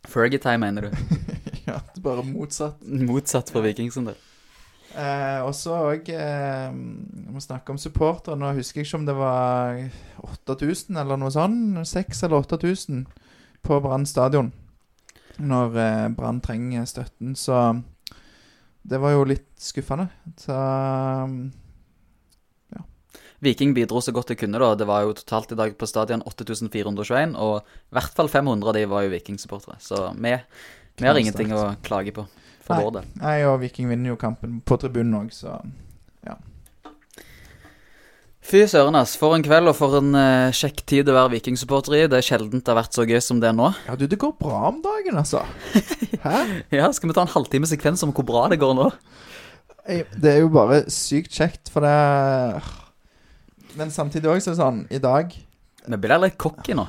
Fergie-time, 0.07 0.63
mener 0.65 0.87
du? 0.87 1.19
ja, 1.69 1.77
det 1.77 1.99
er 1.99 2.07
bare 2.07 2.25
motsatt. 2.25 2.81
Motsatt 2.81 3.53
for 3.53 3.65
Viking 3.65 3.91
sin 3.93 4.09
del. 4.09 4.17
Eh, 4.97 5.39
og 5.45 5.51
så 5.53 5.75
òg 5.91 6.07
eh, 6.09 6.71
må 6.73 7.43
snakke 7.43 7.69
om 7.69 7.77
supportere. 7.77 8.39
Nå 8.39 8.55
husker 8.57 8.81
jeg 8.81 8.89
ikke 8.89 9.01
om 9.03 9.05
det 9.05 9.17
var 9.19 9.83
8000 10.25 10.97
eller 10.97 11.21
noe 11.21 11.29
sånt. 11.35 11.83
6000 11.85 12.29
eller 12.31 12.47
8000 12.47 13.05
på 13.67 13.81
Brann 13.83 14.07
stadion. 14.09 14.51
Når 15.37 15.77
eh, 15.83 16.07
Brann 16.17 16.41
trenger 16.41 16.87
støtten. 16.89 17.35
Så 17.37 17.59
det 18.87 18.99
var 19.03 19.13
jo 19.17 19.27
litt 19.27 19.49
skuffende. 19.61 20.07
Så 20.39 20.55
Viking 23.39 23.73
bidro 23.73 24.01
så 24.01 24.11
godt 24.11 24.31
de 24.31 24.35
kunne, 24.35 24.57
da. 24.57 24.73
Det 24.75 24.87
var 24.89 25.03
jo 25.05 25.13
totalt 25.13 25.51
i 25.53 25.57
dag 25.59 25.75
på 25.77 25.85
stadion 25.89 26.23
8421, 26.25 27.35
og 27.37 27.59
i 27.61 27.97
hvert 27.97 28.15
fall 28.17 28.31
500 28.33 28.71
av 28.71 28.73
de 28.77 28.85
var 28.89 29.05
jo 29.05 29.11
Viking-supportere. 29.13 29.77
Så 29.83 30.07
vi, 30.17 30.33
vi 30.97 31.09
har 31.09 31.19
ingenting 31.21 31.53
å 31.53 31.67
klage 31.85 32.15
på 32.15 32.25
for 32.65 32.73
Nei. 32.73 32.83
vår 32.83 32.95
del. 32.97 33.11
Nei, 33.21 33.35
og 33.45 33.59
Viking 33.61 33.91
vinner 33.91 34.15
jo 34.15 34.17
kampen 34.19 34.57
på 34.65 34.79
tribunen 34.81 35.19
òg, 35.21 35.29
så 35.35 35.59
Fy 38.47 38.61
søren, 38.71 38.95
ass. 38.95 39.17
For 39.19 39.35
en 39.35 39.43
kveld 39.43 39.67
og 39.67 39.75
for 39.75 39.97
en 39.99 40.13
uh, 40.15 40.53
kjekk 40.55 40.77
tid 40.87 41.09
å 41.11 41.15
være 41.17 41.33
Viking-supporter 41.33 41.97
i. 41.97 42.05
Det 42.07 42.21
er 42.21 42.23
sjelden 42.23 42.61
det 42.61 42.71
har 42.71 42.77
vært 42.79 42.95
så 42.95 43.03
gøy 43.03 43.19
som 43.23 43.41
det 43.43 43.49
er 43.49 43.57
nå. 43.57 43.73
Ja, 43.89 43.97
du, 43.99 44.05
det 44.07 44.19
går 44.21 44.37
bra 44.39 44.69
om 44.69 44.77
dagen, 44.85 45.17
altså. 45.19 45.41
Hæ? 46.23 46.61
Ja, 46.71 46.87
Skal 46.95 47.11
vi 47.11 47.15
ta 47.17 47.25
en 47.25 47.33
halvtime 47.33 47.67
sekvens 47.67 48.05
om 48.07 48.13
hvor 48.15 48.23
bra 48.29 48.45
det 48.53 48.61
går 48.61 48.71
nå? 48.77 48.87
Det 49.87 50.31
er 50.31 50.39
jo 50.45 50.51
bare 50.51 50.85
sykt 50.91 51.35
kjekt, 51.35 51.69
for 51.71 51.83
det 51.83 52.63
Men 53.79 53.91
samtidig 53.91 54.31
òg 54.31 54.41
så 54.43 54.51
er 54.51 54.55
det 54.55 54.59
sånn 54.59 54.81
I 54.91 54.99
dag 54.99 55.31
Vi 55.87 55.99
blir 56.03 56.19
litt 56.19 56.35
cocky 56.39 56.75
nå. 56.75 56.83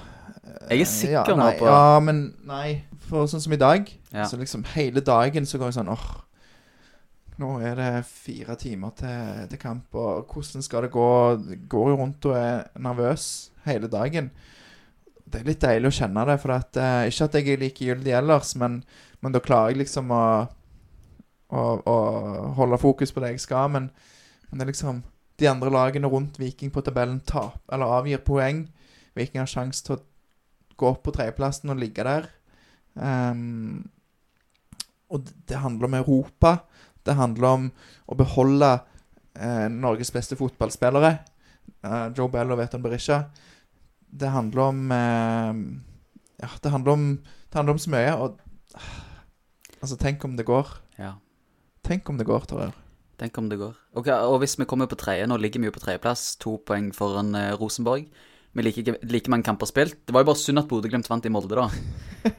Jeg 0.66 0.82
er 0.82 0.90
sikker 0.90 1.34
ja, 1.34 1.38
nå 1.38 1.50
på 1.60 1.68
Ja, 1.70 1.98
men 2.02 2.24
nei. 2.46 2.80
For 3.06 3.30
sånn 3.30 3.42
som 3.42 3.54
i 3.54 3.60
dag, 3.60 3.86
Ja. 4.14 4.26
så 4.30 4.38
liksom 4.38 4.62
hele 4.76 5.02
dagen 5.02 5.46
så 5.46 5.58
går 5.58 5.70
jeg 5.72 5.80
sånn 5.80 5.90
åh 5.94 6.06
Nå 7.38 7.52
er 7.62 7.76
det 7.78 7.90
fire 8.08 8.56
timer 8.58 8.94
til, 8.98 9.42
til 9.50 9.60
kamp, 9.62 9.94
og 9.94 10.26
hvordan 10.32 10.64
skal 10.64 10.86
det 10.86 10.94
gå? 10.94 11.10
Går 11.70 11.90
jo 11.92 11.98
rundt 12.00 12.26
og 12.26 12.34
er 12.34 12.64
nervøs 12.82 13.50
hele 13.66 13.90
dagen. 13.90 14.32
Det 15.28 15.42
er 15.42 15.46
litt 15.46 15.62
deilig 15.62 15.92
å 15.92 15.96
kjenne 16.00 16.24
det, 16.26 16.38
for 16.42 16.56
at, 16.56 16.78
eh, 16.80 17.10
ikke 17.12 17.28
at 17.28 17.36
jeg 17.38 17.52
er 17.52 17.62
likegyldig 17.62 18.14
ellers, 18.18 18.54
men, 18.58 18.80
men 19.22 19.34
da 19.34 19.42
klarer 19.44 19.70
jeg 19.70 19.84
liksom 19.84 20.10
å, 20.10 20.24
å, 21.52 21.62
å 21.78 21.96
holde 22.58 22.80
fokus 22.82 23.14
på 23.14 23.22
det 23.22 23.34
jeg 23.34 23.44
skal. 23.44 23.70
Men, 23.76 23.90
men 24.48 24.58
det 24.58 24.66
er 24.66 24.72
liksom 24.72 25.02
de 25.38 25.50
andre 25.50 25.70
lagene 25.70 26.10
rundt 26.10 26.40
Viking 26.40 26.72
på 26.74 26.82
tabellen 26.82 27.20
tap, 27.28 27.60
eller 27.70 28.00
avgir 28.00 28.24
poeng. 28.26 28.64
Viking 29.14 29.44
har 29.44 29.50
sjanse 29.50 29.84
til 29.86 29.98
å 29.98 30.02
gå 30.78 30.90
opp 30.90 31.04
på 31.06 31.14
tredjeplassen 31.14 31.70
og 31.70 31.78
ligge 31.78 32.06
der. 32.06 32.26
Um, 32.98 33.86
og 35.08 35.28
det, 35.48 35.60
handler 35.62 35.88
om 35.88 35.96
Europa. 36.00 36.56
Det 37.06 37.16
handler 37.18 37.48
om 37.48 37.68
å 38.06 38.16
beholde 38.18 38.70
eh, 39.38 39.66
Norges 39.72 40.12
beste 40.14 40.38
fotballspillere. 40.38 41.12
Eh, 41.82 42.06
Joe 42.16 42.30
Bell 42.32 42.54
og 42.54 42.60
Veton 42.60 42.82
Berisha. 42.84 43.24
Det 44.08 44.32
handler 44.32 44.64
om 44.70 44.92
eh, 44.94 45.62
Ja, 46.42 46.50
det 46.62 46.72
handler 46.72 46.92
om, 46.94 47.06
det 47.18 47.58
handler 47.58 47.76
om 47.76 47.82
så 47.82 47.94
mye, 47.94 48.16
og 48.16 48.38
Altså, 49.78 49.94
tenk 49.94 50.24
om 50.26 50.32
det 50.34 50.42
går. 50.42 50.66
Ja. 50.98 51.12
Tenk 51.86 52.08
om 52.10 52.16
det 52.18 52.26
går, 52.26 52.46
Torjer. 52.50 52.72
Tenk 53.18 53.38
om 53.38 53.48
det 53.50 53.58
går. 53.60 53.76
Okay, 53.98 54.14
Og 54.26 54.40
hvis 54.42 54.58
vi 54.58 54.66
kommer 54.66 54.86
på 54.90 54.98
tredje, 54.98 55.26
nå 55.26 55.36
ligger 55.38 55.62
vi 55.62 55.68
jo 55.70 55.74
på 55.74 55.82
tredjeplass, 55.82 56.36
to 56.42 56.56
poeng 56.66 56.90
foran 56.94 57.34
eh, 57.38 57.54
Rosenborg. 57.58 58.08
Med 58.58 58.66
like, 58.66 58.96
like 59.06 59.30
mange 59.30 59.46
kamper 59.46 59.68
spilt. 59.70 59.94
Det 60.08 60.14
var 60.16 60.24
jo 60.24 60.30
bare 60.32 60.40
synd 60.40 60.58
at 60.58 60.66
Bodø-Glimt 60.70 61.06
vant 61.10 61.26
i 61.28 61.30
Molde, 61.30 61.54
da. 61.54 61.68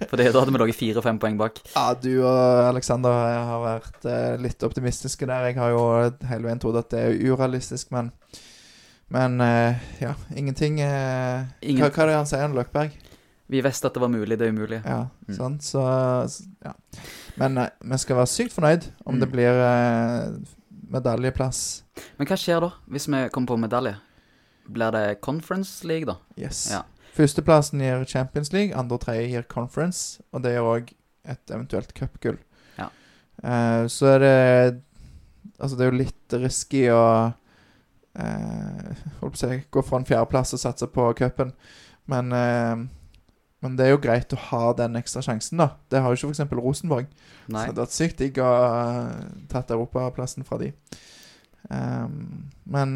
For 0.10 0.19
det, 0.19 0.25
da 0.36 0.41
hadde 0.41 0.51
vi 0.51 0.60
ligget 0.60 0.75
fire-fem 0.82 1.19
poeng 1.21 1.38
bak. 1.39 1.62
Ja, 1.71 1.93
du 1.95 2.10
og 2.27 2.65
Aleksander 2.73 3.13
har 3.47 3.62
vært 3.63 4.08
eh, 4.12 4.34
litt 4.43 4.65
optimistiske 4.67 5.29
der. 5.29 5.47
Jeg 5.47 5.55
har 5.62 5.71
jo 5.71 5.86
hele 6.27 6.49
veien 6.49 6.60
trodd 6.60 6.75
at 6.82 6.89
det 6.91 7.05
er 7.05 7.19
urealistisk, 7.32 7.93
men 7.95 8.12
Men 9.10 9.39
eh, 9.41 9.79
ja, 10.03 10.12
ingenting 10.38 10.82
eh, 10.86 11.45
Ingen- 11.65 11.82
hva, 11.82 11.89
hva 11.89 12.03
er 12.03 12.12
det 12.12 12.17
han 12.19 12.27
sier, 12.29 12.51
Løkberg? 12.53 12.91
Vi 13.49 13.63
visste 13.65 13.88
at 13.89 13.95
det 13.95 14.03
var 14.03 14.12
mulig, 14.13 14.36
det 14.38 14.45
er 14.45 14.51
umulig. 14.53 14.82
Ja, 14.86 15.08
Mm. 15.25 15.36
sant? 15.39 15.63
Så, 15.65 15.82
ja. 16.65 16.73
Men 17.41 17.58
vi 17.82 17.97
skal 17.97 18.19
være 18.19 18.29
sykt 18.29 18.53
fornøyd 18.53 18.86
om 19.08 19.15
Mm. 19.15 19.19
det 19.23 19.32
blir 19.32 19.63
medaljeplass. 20.91 21.84
Men 22.19 22.27
hva 22.29 22.38
skjer 22.38 22.62
da, 22.62 22.69
hvis 22.89 23.08
vi 23.10 23.23
kommer 23.34 23.47
på 23.53 23.58
medalje? 23.62 23.95
Blir 24.73 24.93
det 24.95 25.21
Conference 25.25 25.88
League, 25.88 26.05
da? 26.10 26.19
Yes. 26.38 26.67
Ja. 26.71 26.84
Førsteplassen 27.17 27.82
gir 27.82 28.05
Champions 28.05 28.53
League, 28.53 28.75
andre 28.77 28.99
og 28.99 29.03
tredje 29.03 29.27
gir 29.32 29.47
Conference, 29.49 30.21
og 30.32 30.43
det 30.45 30.53
gjør 30.55 30.69
òg 30.75 30.93
et 31.29 31.51
eventuelt 31.53 31.93
cupgull. 31.97 32.38
Ja. 32.77 32.89
Uh, 33.43 33.88
så 33.88 34.15
er 34.15 34.23
det 34.25 34.38
Altså, 35.60 35.75
det 35.75 35.84
er 35.84 35.89
jo 35.89 35.99
litt 35.99 36.34
risky 36.39 36.86
å 36.88 37.01
uh, 37.27 38.91
holdt 39.19 39.34
på 39.34 39.36
å 39.36 39.39
si, 39.41 39.58
gå 39.67 39.82
fra 39.84 39.99
en 39.99 40.08
fjerdeplass 40.08 40.55
og 40.55 40.62
satse 40.62 40.88
på 40.88 41.10
cupen, 41.19 41.51
men 42.08 42.32
uh, 42.32 42.86
men 43.60 43.75
det 43.75 43.86
er 43.86 43.89
jo 43.91 43.99
greit 43.99 44.32
å 44.32 44.39
ha 44.39 44.62
den 44.71 44.95
ekstra 44.95 45.19
sjansen, 45.25 45.60
da. 45.60 45.73
Det 45.91 45.99
har 45.99 46.13
jo 46.13 46.15
ikke 46.15 46.29
f.eks. 46.32 46.53
Rosenborg. 46.55 47.10
Nei. 47.12 47.49
Så 47.49 47.58
det 47.58 47.65
hadde 47.65 47.84
vært 47.84 47.95
sykt 47.97 48.21
digg 48.21 48.39
å 48.39 48.47
ha 48.47 48.93
tatt 49.51 49.73
europaplassen 49.75 50.47
fra 50.47 50.62
de. 50.62 50.69
Um, 51.67 52.47
men 52.71 52.95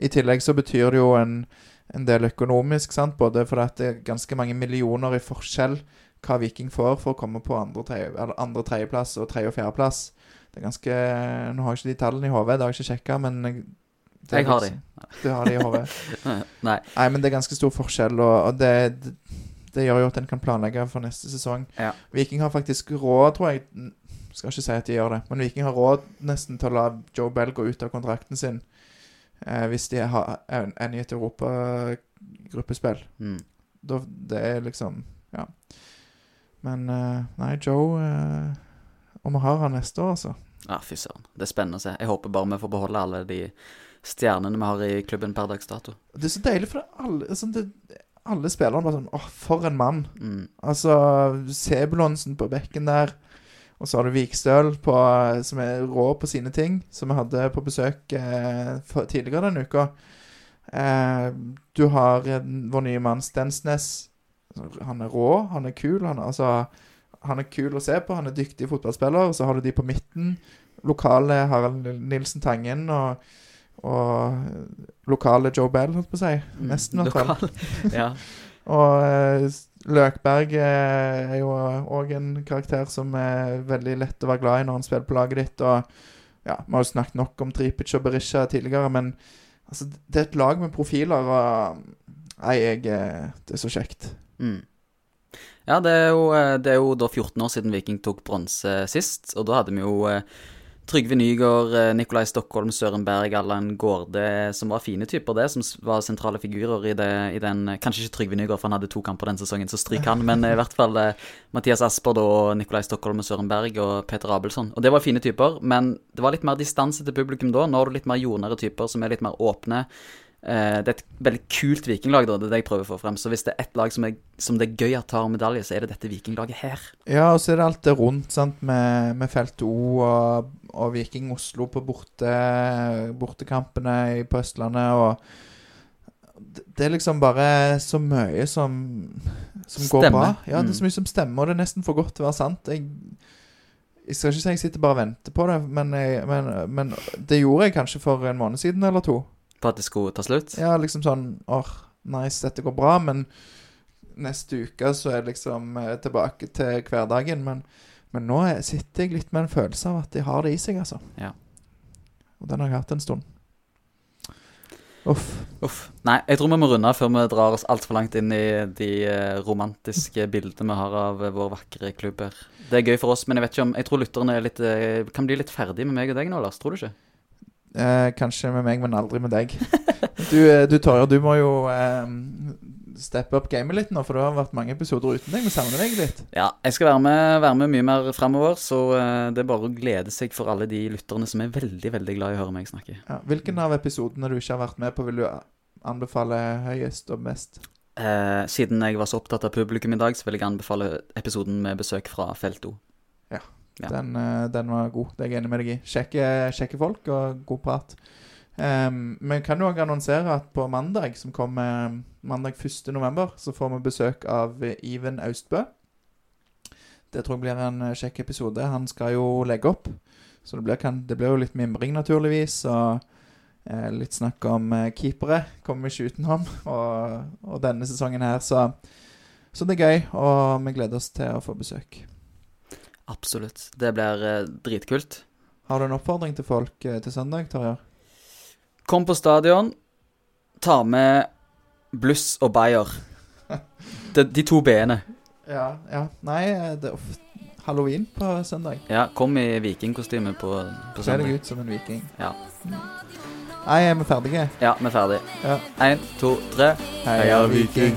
i 0.00 0.08
tillegg 0.08 0.42
så 0.42 0.54
betyr 0.56 0.90
det 0.94 1.00
jo 1.02 1.12
en, 1.18 1.34
en 1.94 2.06
del 2.08 2.24
økonomisk, 2.30 2.92
sant? 2.92 3.16
både 3.18 3.44
fordi 3.48 3.68
det 3.76 3.86
er 3.88 4.00
ganske 4.06 4.36
mange 4.38 4.54
millioner 4.56 5.16
i 5.16 5.22
forskjell 5.22 5.78
hva 6.22 6.38
Viking 6.38 6.70
får 6.70 6.96
for 7.02 7.12
å 7.12 7.18
komme 7.18 7.40
på 7.42 7.56
andre, 7.58 7.82
tredje- 7.82 8.64
tredjeplass 8.68 9.16
og 9.18 9.28
tredje- 9.28 9.50
og 9.50 9.56
fjerdeplass. 9.56 10.12
Det 10.52 10.60
er 10.60 10.66
ganske 10.68 10.98
Nå 11.56 11.62
har 11.64 11.74
jeg 11.74 11.80
ikke 11.82 11.90
de 11.90 12.00
tallene 12.04 12.28
i 12.28 12.30
hodet, 12.30 12.58
det 12.58 12.62
har 12.64 12.72
jeg 12.72 12.78
ikke 12.80 12.90
sjekka, 12.92 13.16
men 13.18 13.42
det 13.42 14.38
Jeg 14.38 14.46
har 14.46 14.60
de. 14.60 14.70
Du 15.22 15.28
har 15.30 15.44
de 15.44 15.54
i 15.54 15.62
hodet. 15.62 15.88
Nei. 16.68 16.78
Nei, 16.96 17.08
men 17.08 17.20
det 17.20 17.26
er 17.30 17.34
ganske 17.38 17.56
stor 17.58 17.72
forskjell, 17.74 18.20
og, 18.20 18.36
og 18.52 18.58
det, 18.60 19.02
det, 19.02 19.14
det 19.74 19.86
gjør 19.88 20.04
jo 20.04 20.10
at 20.12 20.20
en 20.20 20.28
kan 20.30 20.40
planlegge 20.40 20.86
for 20.92 21.02
neste 21.02 21.30
sesong. 21.32 21.66
Ja. 21.78 21.90
Viking 22.14 22.40
har 22.44 22.52
faktisk 22.54 22.92
råd, 22.94 23.34
tror 23.36 23.50
jeg 23.50 23.64
Skal 24.32 24.48
ikke 24.52 24.62
si 24.64 24.72
at 24.72 24.86
de 24.86 24.94
gjør 24.94 25.10
det, 25.16 25.20
men 25.28 25.42
Viking 25.44 25.66
har 25.66 25.74
råd 25.76 26.06
nesten 26.24 26.56
til 26.56 26.70
å 26.70 26.76
la 26.78 26.84
Joe 27.18 27.28
Bell 27.34 27.50
gå 27.52 27.66
ut 27.68 27.82
av 27.82 27.90
kontrakten 27.92 28.38
sin 28.38 28.62
eh, 29.46 29.66
hvis 29.72 29.88
de 29.92 30.02
har 30.12 30.38
en, 30.48 30.72
en 30.76 30.94
i 30.94 31.00
et 31.02 31.12
europagruppespill. 31.12 33.02
Mm. 33.18 33.40
Da, 33.82 34.00
det 34.06 34.40
er 34.52 34.60
liksom 34.68 35.04
Ja. 35.32 35.46
Men 36.62 36.88
eh, 36.92 37.24
nei, 37.40 37.56
Joe 37.58 37.98
eh, 37.98 38.52
Og 39.24 39.32
vi 39.34 39.40
har 39.42 39.56
han 39.64 39.74
neste 39.74 40.02
år, 40.02 40.12
altså. 40.14 40.34
Ja, 40.68 40.78
fy 40.78 40.94
søren. 40.98 41.24
Det 41.34 41.46
er 41.46 41.50
spennende 41.50 41.80
å 41.80 41.82
se. 41.82 41.96
Jeg 41.98 42.10
håper 42.10 42.30
bare 42.30 42.52
vi 42.52 42.60
får 42.62 42.70
beholde 42.70 43.02
alle 43.02 43.24
de 43.26 43.40
stjernene 44.06 44.58
vi 44.58 44.68
har 44.68 44.82
i 44.86 45.02
klubben 45.06 45.34
per 45.34 45.50
dags 45.50 45.66
dato. 45.70 45.94
Det 46.14 46.26
er 46.28 46.34
så 46.36 46.42
deilig, 46.44 46.70
for 46.70 46.82
er 46.82 47.04
alle, 47.06 47.36
sånn, 47.38 47.54
det, 47.54 47.64
alle 48.30 48.50
spillerne 48.50 48.84
bare 48.86 48.98
sånn 48.98 49.10
Åh, 49.18 49.28
for 49.34 49.66
en 49.66 49.78
mann. 49.78 50.04
Mm. 50.18 50.44
Altså, 50.62 50.94
Sebulonsen 51.54 52.38
på 52.38 52.50
bekken 52.52 52.86
der. 52.90 53.14
Og 53.82 53.88
så 53.88 53.98
har 53.98 54.06
du 54.06 54.14
Vikstøl, 54.14 54.76
på, 54.78 54.94
som 55.42 55.58
er 55.58 55.82
rå 55.90 56.12
på 56.14 56.28
sine 56.30 56.52
ting, 56.54 56.78
som 56.94 57.10
vi 57.10 57.18
hadde 57.18 57.48
på 57.50 57.64
besøk 57.66 58.14
eh, 58.14 58.76
tidligere 59.10 59.48
denne 59.48 59.64
uka. 59.66 59.88
Eh, 60.70 61.26
du 61.74 61.88
har 61.90 62.28
eh, 62.30 62.46
vår 62.70 62.86
nye 62.86 63.02
mann 63.02 63.24
Stensnes. 63.26 63.88
Han 64.86 65.02
er 65.02 65.10
rå, 65.10 65.48
han 65.50 65.66
er 65.66 65.74
kul. 65.74 66.06
Han 66.06 66.22
altså, 66.22 66.52
han 67.26 67.42
er 67.42 67.50
kul 67.50 67.74
å 67.74 67.82
se 67.82 67.98
på, 68.06 68.14
han 68.14 68.30
er 68.30 68.36
dyktig 68.36 68.70
fotballspiller. 68.70 69.32
Og 69.32 69.34
så 69.34 69.50
har 69.50 69.58
du 69.58 69.66
de 69.66 69.74
på 69.74 69.86
midten. 69.86 70.36
Lokale 70.86 71.42
Harald 71.50 71.82
Nilsen 71.98 72.42
Tangen 72.42 72.86
og, 72.90 73.26
og 73.82 75.10
lokale 75.10 75.50
Joe 75.56 75.70
Bell, 75.74 75.94
holdt 75.98 76.10
på 76.10 76.18
å 76.18 76.22
si. 76.22 76.36
Nesten, 76.70 77.02
i 77.02 77.10
hvert 77.10 77.34
fall. 77.34 77.50
Og 78.70 79.02
eh, 79.02 79.46
Løkberg 79.90 80.54
eh, 80.54 81.34
er 81.34 81.38
jo 81.40 81.50
òg 81.50 82.12
en 82.14 82.32
karakter 82.46 82.86
som 82.90 83.14
er 83.18 83.62
veldig 83.66 83.96
lett 84.04 84.22
å 84.22 84.30
være 84.30 84.44
glad 84.44 84.62
i 84.62 84.66
når 84.68 84.78
han 84.78 84.86
spiller 84.86 85.06
på 85.08 85.16
laget 85.18 85.40
ditt. 85.40 85.64
Og 85.66 85.82
ja, 86.46 86.58
Vi 86.66 86.76
har 86.76 86.84
jo 86.84 86.90
snakket 86.92 87.18
nok 87.18 87.42
om 87.42 87.54
Tripic 87.54 87.94
og 87.98 88.04
Berisha 88.06 88.44
tidligere, 88.50 88.90
men 88.92 89.12
altså, 89.70 89.88
det 89.90 90.20
er 90.20 90.28
et 90.28 90.38
lag 90.38 90.62
med 90.62 90.74
profiler, 90.74 91.26
og 91.26 91.82
Nei, 92.42 92.56
jeg 92.58 92.86
eh, 92.90 93.30
Det 93.46 93.56
er 93.56 93.60
så 93.60 93.70
kjekt. 93.70 94.08
Mm. 94.42 94.62
Ja, 95.68 95.78
det 95.78 95.92
er, 95.94 96.08
jo, 96.10 96.24
eh, 96.34 96.56
det 96.58 96.72
er 96.72 96.80
jo 96.80 96.96
da 96.98 97.06
14 97.06 97.44
år 97.44 97.52
siden 97.54 97.74
Viking 97.74 98.00
tok 98.02 98.24
bronse 98.26 98.82
sist, 98.90 99.36
og 99.36 99.46
da 99.46 99.60
hadde 99.60 99.74
vi 99.76 99.84
jo 99.84 100.08
eh, 100.10 100.24
Trygve 100.90 101.14
Nygaard, 101.14 101.74
eh, 101.74 101.94
Nikolai 101.94 102.24
Stockholm, 102.26 102.72
Søren 102.74 103.04
Berg, 103.04 103.34
Allan 103.34 103.76
Gårde, 103.78 104.52
som 104.54 104.72
var 104.74 104.82
fine 104.82 105.06
typer, 105.06 105.34
det, 105.34 105.48
som 105.50 105.62
var 105.86 106.02
sentrale 106.02 106.40
figurer 106.42 106.86
i, 106.90 106.94
det, 106.98 107.10
i 107.36 107.38
den 107.42 107.78
Kanskje 107.80 108.04
ikke 108.04 108.16
Trygve 108.16 108.38
Nygaard, 108.40 108.60
for 108.60 108.68
han 108.68 108.76
hadde 108.76 108.90
to 108.90 109.02
kamper 109.04 109.30
den 109.30 109.38
sesongen, 109.38 109.70
så 109.70 109.78
stryk 109.78 110.04
han, 110.10 110.24
men 110.26 110.42
i 110.44 110.56
hvert 110.58 110.74
fall 110.76 110.98
eh, 110.98 111.28
Mathias 111.54 111.84
Asper 111.86 112.18
og 112.18 112.56
Nikolai 112.58 112.82
Stockholm 112.82 113.22
og 113.22 113.28
Søren 113.28 113.50
Berg 113.50 113.78
og 113.78 114.08
Peter 114.10 114.34
Abelsson. 114.34 114.72
Og 114.74 114.82
det 114.82 114.92
var 114.92 115.04
fine 115.04 115.22
typer, 115.22 115.60
men 115.62 115.94
det 116.12 116.26
var 116.26 116.34
litt 116.34 116.46
mer 116.48 116.58
distanse 116.58 117.06
til 117.06 117.16
publikum 117.16 117.54
da. 117.54 117.68
Nå 117.70 117.78
har 117.78 117.88
du 117.88 117.96
litt 117.96 118.10
mer 118.10 118.20
jordnære 118.20 118.58
typer 118.66 118.90
som 118.90 119.06
er 119.06 119.14
litt 119.14 119.24
mer 119.24 119.38
åpne. 119.38 119.86
Eh, 120.42 120.78
det 120.82 120.90
er 120.90 120.96
et 120.96 121.04
veldig 121.22 121.40
kult 121.54 121.86
vikinglag, 121.86 122.26
da, 122.26 122.34
det 122.36 122.48
er 122.48 122.54
det 122.56 122.58
jeg 122.64 122.66
prøver 122.66 122.82
å 122.82 122.88
få 122.88 122.96
frem. 122.98 123.14
Så 123.20 123.30
hvis 123.30 123.44
det 123.46 123.52
er 123.54 123.62
ett 123.62 123.76
lag 123.78 123.92
som, 123.94 124.04
er, 124.08 124.16
som 124.42 124.56
det 124.58 124.66
er 124.72 124.80
gøy 124.86 124.96
at 124.98 125.06
tar 125.12 125.28
medalje, 125.30 125.62
så 125.68 125.76
er 125.76 125.84
det 125.84 125.92
dette 125.94 126.10
vikinglaget 126.10 126.58
her. 126.64 126.82
Ja, 127.06 127.28
og 127.36 127.38
så 127.44 127.52
er 127.52 127.60
det 127.60 127.68
alt 127.68 127.82
det 127.86 127.94
rundt, 128.00 128.32
sant, 128.34 128.58
med, 128.66 129.14
med 129.20 129.30
Felt 129.30 129.62
O 129.62 130.00
og, 130.02 130.50
og 130.74 130.92
Viking 130.96 131.30
Oslo 131.34 131.68
på 131.70 131.84
borte, 131.86 132.34
bortekampene 133.18 134.24
på 134.26 134.40
Østlandet 134.42 134.98
og 134.98 135.32
det, 136.42 136.84
er 136.84 136.90
liksom 136.92 137.20
bare 137.22 137.78
så 137.80 138.00
mye 138.02 138.42
som, 138.50 138.72
som 139.70 139.84
går 139.88 140.08
bra. 140.10 140.24
Ja, 140.46 140.58
det 140.58 140.64
Mm. 140.66 140.70
er 140.72 140.74
så 140.80 140.84
mye 140.84 140.96
som 140.98 141.06
stemmer, 141.06 141.42
og 141.42 141.48
det 141.48 141.54
er 141.54 141.62
nesten 141.62 141.84
for 141.86 141.94
godt 141.96 142.14
til 142.16 142.24
å 142.24 142.28
være 142.28 142.36
sant. 142.40 142.66
Jeg, 142.68 142.82
jeg 144.08 144.16
skal 144.18 144.32
ikke 144.32 144.42
si 144.42 144.48
jeg 144.50 144.58
sitter 144.58 144.82
bare 144.82 144.96
og 144.96 145.00
venter 145.04 145.32
på 145.32 145.46
det, 145.48 145.60
men, 145.70 145.92
jeg, 145.94 146.26
men, 146.28 146.50
men 146.68 146.90
det 147.28 147.38
gjorde 147.40 147.68
jeg 147.68 147.76
kanskje 147.78 148.00
for 148.02 148.26
en 148.26 148.36
måned 148.40 148.58
siden 148.60 148.82
eller 148.84 149.00
to. 149.06 149.20
På 149.62 149.70
at 149.70 149.78
det 149.78 149.86
skulle 149.86 150.12
ta 150.14 150.24
slutt. 150.26 150.56
Ja, 150.58 150.74
liksom 150.80 151.04
sånn 151.06 151.26
åh, 151.46 151.68
nice, 152.02 152.42
dette 152.42 152.64
går 152.66 152.74
bra, 152.76 152.96
men 153.02 153.26
neste 154.20 154.64
uke 154.66 154.92
så 154.96 155.12
er 155.12 155.20
jeg 155.20 155.32
liksom 155.32 155.76
eh, 155.80 155.94
tilbake 156.02 156.48
til 156.54 156.82
hverdagen. 156.88 157.44
Men, 157.46 157.62
men 158.14 158.26
nå 158.28 158.42
er, 158.48 158.64
sitter 158.66 159.06
jeg 159.06 159.18
litt 159.18 159.30
med 159.32 159.46
en 159.46 159.52
følelse 159.52 159.92
av 159.92 160.02
at 160.04 160.16
de 160.16 160.24
har 160.26 160.46
det 160.46 160.56
i 160.56 160.60
seg, 160.60 160.80
altså. 160.82 161.00
Ja. 161.20 161.32
Og 162.42 162.50
den 162.50 162.64
har 162.64 162.72
jeg 162.72 162.82
hatt 162.82 162.96
en 162.96 163.04
stund. 163.04 163.28
Uff. 165.08 165.30
Uff. 165.66 165.78
Nei, 166.06 166.20
jeg 166.30 166.38
tror 166.38 166.50
vi 166.52 166.58
må 166.62 166.68
runde 166.70 166.90
før 166.94 167.08
vi 167.10 167.22
drar 167.30 167.56
oss 167.56 167.64
altfor 167.70 167.96
langt 167.96 168.14
inn 168.18 168.30
i 168.34 168.44
de 168.78 168.90
eh, 169.10 169.38
romantiske 169.42 170.28
bildene 170.30 170.74
vi 170.74 170.78
har 170.78 170.98
av 171.08 171.24
eh, 171.26 171.34
vår 171.34 171.54
vakre 171.56 171.90
klubb 171.98 172.22
her. 172.22 172.36
Det 172.70 172.78
er 172.78 172.92
gøy 172.92 173.00
for 173.02 173.14
oss, 173.14 173.26
men 173.26 173.38
jeg 173.38 173.44
vet 173.44 173.56
ikke 173.56 173.64
om 173.66 173.72
Jeg 173.76 173.86
tror 173.88 174.00
lytterne 174.00 174.36
er 174.38 174.44
litt, 174.46 174.60
kan 175.12 175.26
bli 175.28 175.36
litt 175.36 175.50
ferdig 175.52 175.84
med 175.88 175.98
meg 175.98 176.12
og 176.14 176.20
deg 176.20 176.30
nå, 176.30 176.38
Lars. 176.42 176.60
Tror 176.62 176.74
du 176.74 176.78
ikke? 176.80 176.94
Eh, 177.72 178.10
kanskje 178.18 178.52
med 178.52 178.66
meg, 178.66 178.82
men 178.82 178.94
aldri 178.98 179.22
med 179.22 179.32
deg. 179.32 179.54
Du, 180.32 180.38
eh, 180.48 180.66
du 180.68 180.78
Torje, 180.82 181.06
du 181.08 181.18
må 181.24 181.34
jo 181.38 181.50
eh, 181.72 182.08
steppe 183.00 183.36
opp 183.38 183.48
gamet 183.52 183.76
litt 183.76 183.90
nå, 183.94 184.02
for 184.06 184.16
det 184.16 184.24
har 184.24 184.36
vært 184.36 184.54
mange 184.56 184.74
episoder 184.74 185.18
uten 185.18 185.34
deg. 185.34 185.44
Vi 185.46 185.52
savner 185.52 185.80
deg 185.80 185.96
litt. 185.98 186.22
Ja, 186.36 186.50
jeg 186.64 186.76
skal 186.76 186.90
være 186.92 187.02
med, 187.04 187.40
være 187.44 187.58
med 187.62 187.72
mye 187.74 187.86
mer 187.88 188.08
fremover, 188.16 188.56
så 188.60 188.80
eh, 188.98 189.26
det 189.34 189.44
er 189.44 189.48
bare 189.48 189.68
å 189.68 189.72
glede 189.72 190.14
seg 190.14 190.36
for 190.36 190.52
alle 190.52 190.68
de 190.70 190.84
lytterne 190.92 191.28
som 191.28 191.44
er 191.44 191.52
veldig, 191.54 191.94
veldig 191.96 192.16
glad 192.18 192.34
i 192.34 192.38
å 192.38 192.42
høre 192.44 192.56
meg 192.56 192.70
snakke. 192.70 192.98
Ja. 193.02 193.20
Hvilken 193.28 193.60
av 193.62 193.74
episodene 193.76 194.30
du 194.30 194.38
ikke 194.38 194.56
har 194.56 194.64
vært 194.66 194.82
med 194.82 194.96
på, 194.96 195.06
vil 195.08 195.22
du 195.22 195.26
anbefale 195.88 196.40
høyest 196.68 197.10
og 197.14 197.24
mest? 197.24 197.62
Eh, 198.00 198.44
siden 198.48 198.84
jeg 198.86 199.00
var 199.00 199.10
så 199.10 199.20
opptatt 199.20 199.44
av 199.48 199.52
publikum 199.54 199.92
i 199.96 200.00
dag, 200.00 200.16
så 200.16 200.28
vil 200.28 200.38
jeg 200.38 200.46
anbefale 200.46 200.94
episoden 201.18 201.60
med 201.64 201.80
besøk 201.80 202.08
fra 202.12 202.30
Felt 202.38 202.64
O. 202.68 202.76
Ja. 203.32 203.42
Den, 203.80 204.16
eh, 204.16 204.48
den 204.52 204.70
var 204.70 204.90
god. 204.92 205.14
Det 205.16 205.26
er 205.26 205.30
jeg 205.30 205.42
enig 205.42 205.50
med 205.50 205.62
deg 205.62 205.70
i. 205.74 205.78
Kjekke, 205.84 206.26
kjekke 206.56 206.80
folk 206.80 207.08
og 207.08 207.44
god 207.48 207.62
prat. 207.64 207.96
Um, 208.52 209.16
vi 209.20 209.38
kan 209.40 209.60
jo 209.60 209.70
også 209.70 209.82
annonsere 209.82 210.34
at 210.34 210.50
på 210.52 210.66
mandag, 210.68 211.16
som 211.16 211.32
kommer 211.32 212.02
mandag 212.22 212.52
1. 212.60 212.92
november, 212.92 213.32
så 213.36 213.52
får 213.52 213.68
vi 213.68 213.78
besøk 213.86 214.24
av 214.28 214.62
eh, 214.64 214.76
Iven 214.82 215.20
Austbø. 215.20 215.64
Det 217.12 217.24
tror 217.24 217.36
jeg 217.36 217.40
blir 217.40 217.60
en 217.60 217.82
eh, 217.82 217.96
kjekk 217.96 218.20
episode. 218.20 218.66
Han 218.74 218.86
skal 218.88 219.16
jo 219.16 219.24
legge 219.48 219.68
opp, 219.68 219.88
så 220.44 220.56
det 220.56 220.64
blir, 220.64 220.76
kan, 220.76 221.02
det 221.08 221.16
blir 221.16 221.32
jo 221.32 221.40
litt 221.40 221.56
mimring, 221.56 221.92
naturligvis. 221.96 222.62
Og 222.68 223.00
eh, 223.64 223.88
litt 223.92 224.16
snakk 224.16 224.44
om 224.48 224.72
eh, 224.76 224.90
keepere. 224.96 225.42
Kommer 225.64 225.88
vi 225.88 225.94
ikke 225.96 226.12
utenom. 226.12 226.46
Og, 226.72 227.34
og 227.42 227.62
denne 227.64 227.88
sesongen 227.88 228.24
her, 228.24 228.38
så 228.40 228.72
Så 229.52 229.66
det 229.68 229.74
er 229.80 229.84
gøy, 229.84 229.98
og 230.16 230.62
vi 230.64 230.72
gleder 230.72 230.96
oss 230.96 231.10
til 231.12 231.28
å 231.28 231.42
få 231.44 231.52
besøk. 231.52 232.11
Absolutt. 233.10 233.70
Det 233.76 233.92
blir 233.96 234.24
eh, 234.26 234.42
dritkult. 234.64 235.24
Har 235.70 235.78
du 235.78 235.84
en 235.84 235.96
oppfordring 235.96 236.34
til 236.36 236.44
folk 236.46 236.84
eh, 236.84 237.00
til 237.02 237.12
søndag, 237.12 237.48
Tarjei? 237.50 237.76
Kom 238.86 239.06
på 239.06 239.14
stadion. 239.14 239.72
Ta 240.62 240.82
med 240.86 241.26
bluss 241.92 242.36
og 242.40 242.52
bayer. 242.52 242.88
De, 244.14 244.24
de 244.28 244.42
to 244.44 244.60
b-ene. 244.60 245.00
Ja, 245.48 245.72
ja. 245.90 246.06
Nei, 246.22 246.42
eh, 246.52 246.74
det 246.80 246.90
er 246.90 246.96
ofte 246.98 247.18
halloween 247.64 248.06
på 248.14 248.30
søndag. 248.44 248.80
Ja, 248.90 249.06
kom 249.14 249.36
i 249.38 249.58
vikingkostyme 249.62 250.34
på, 250.40 250.50
på 250.96 251.04
Kle 251.04 251.18
deg 251.22 251.36
ut 251.38 251.46
som 251.48 251.60
en 251.62 251.70
viking. 251.72 252.02
Ja. 252.18 252.32
Nei, 252.66 253.78
er 253.86 253.94
vi 253.94 254.04
ferdige? 254.08 254.48
ja, 254.60 254.74
vi 254.80 254.90
er 254.90 254.96
ferdig. 254.96 255.20
Ja. 255.44 255.60
Én, 255.86 256.02
to, 256.20 256.34
tre. 256.56 256.74
Heia 257.06 257.44
Viking. 257.50 257.96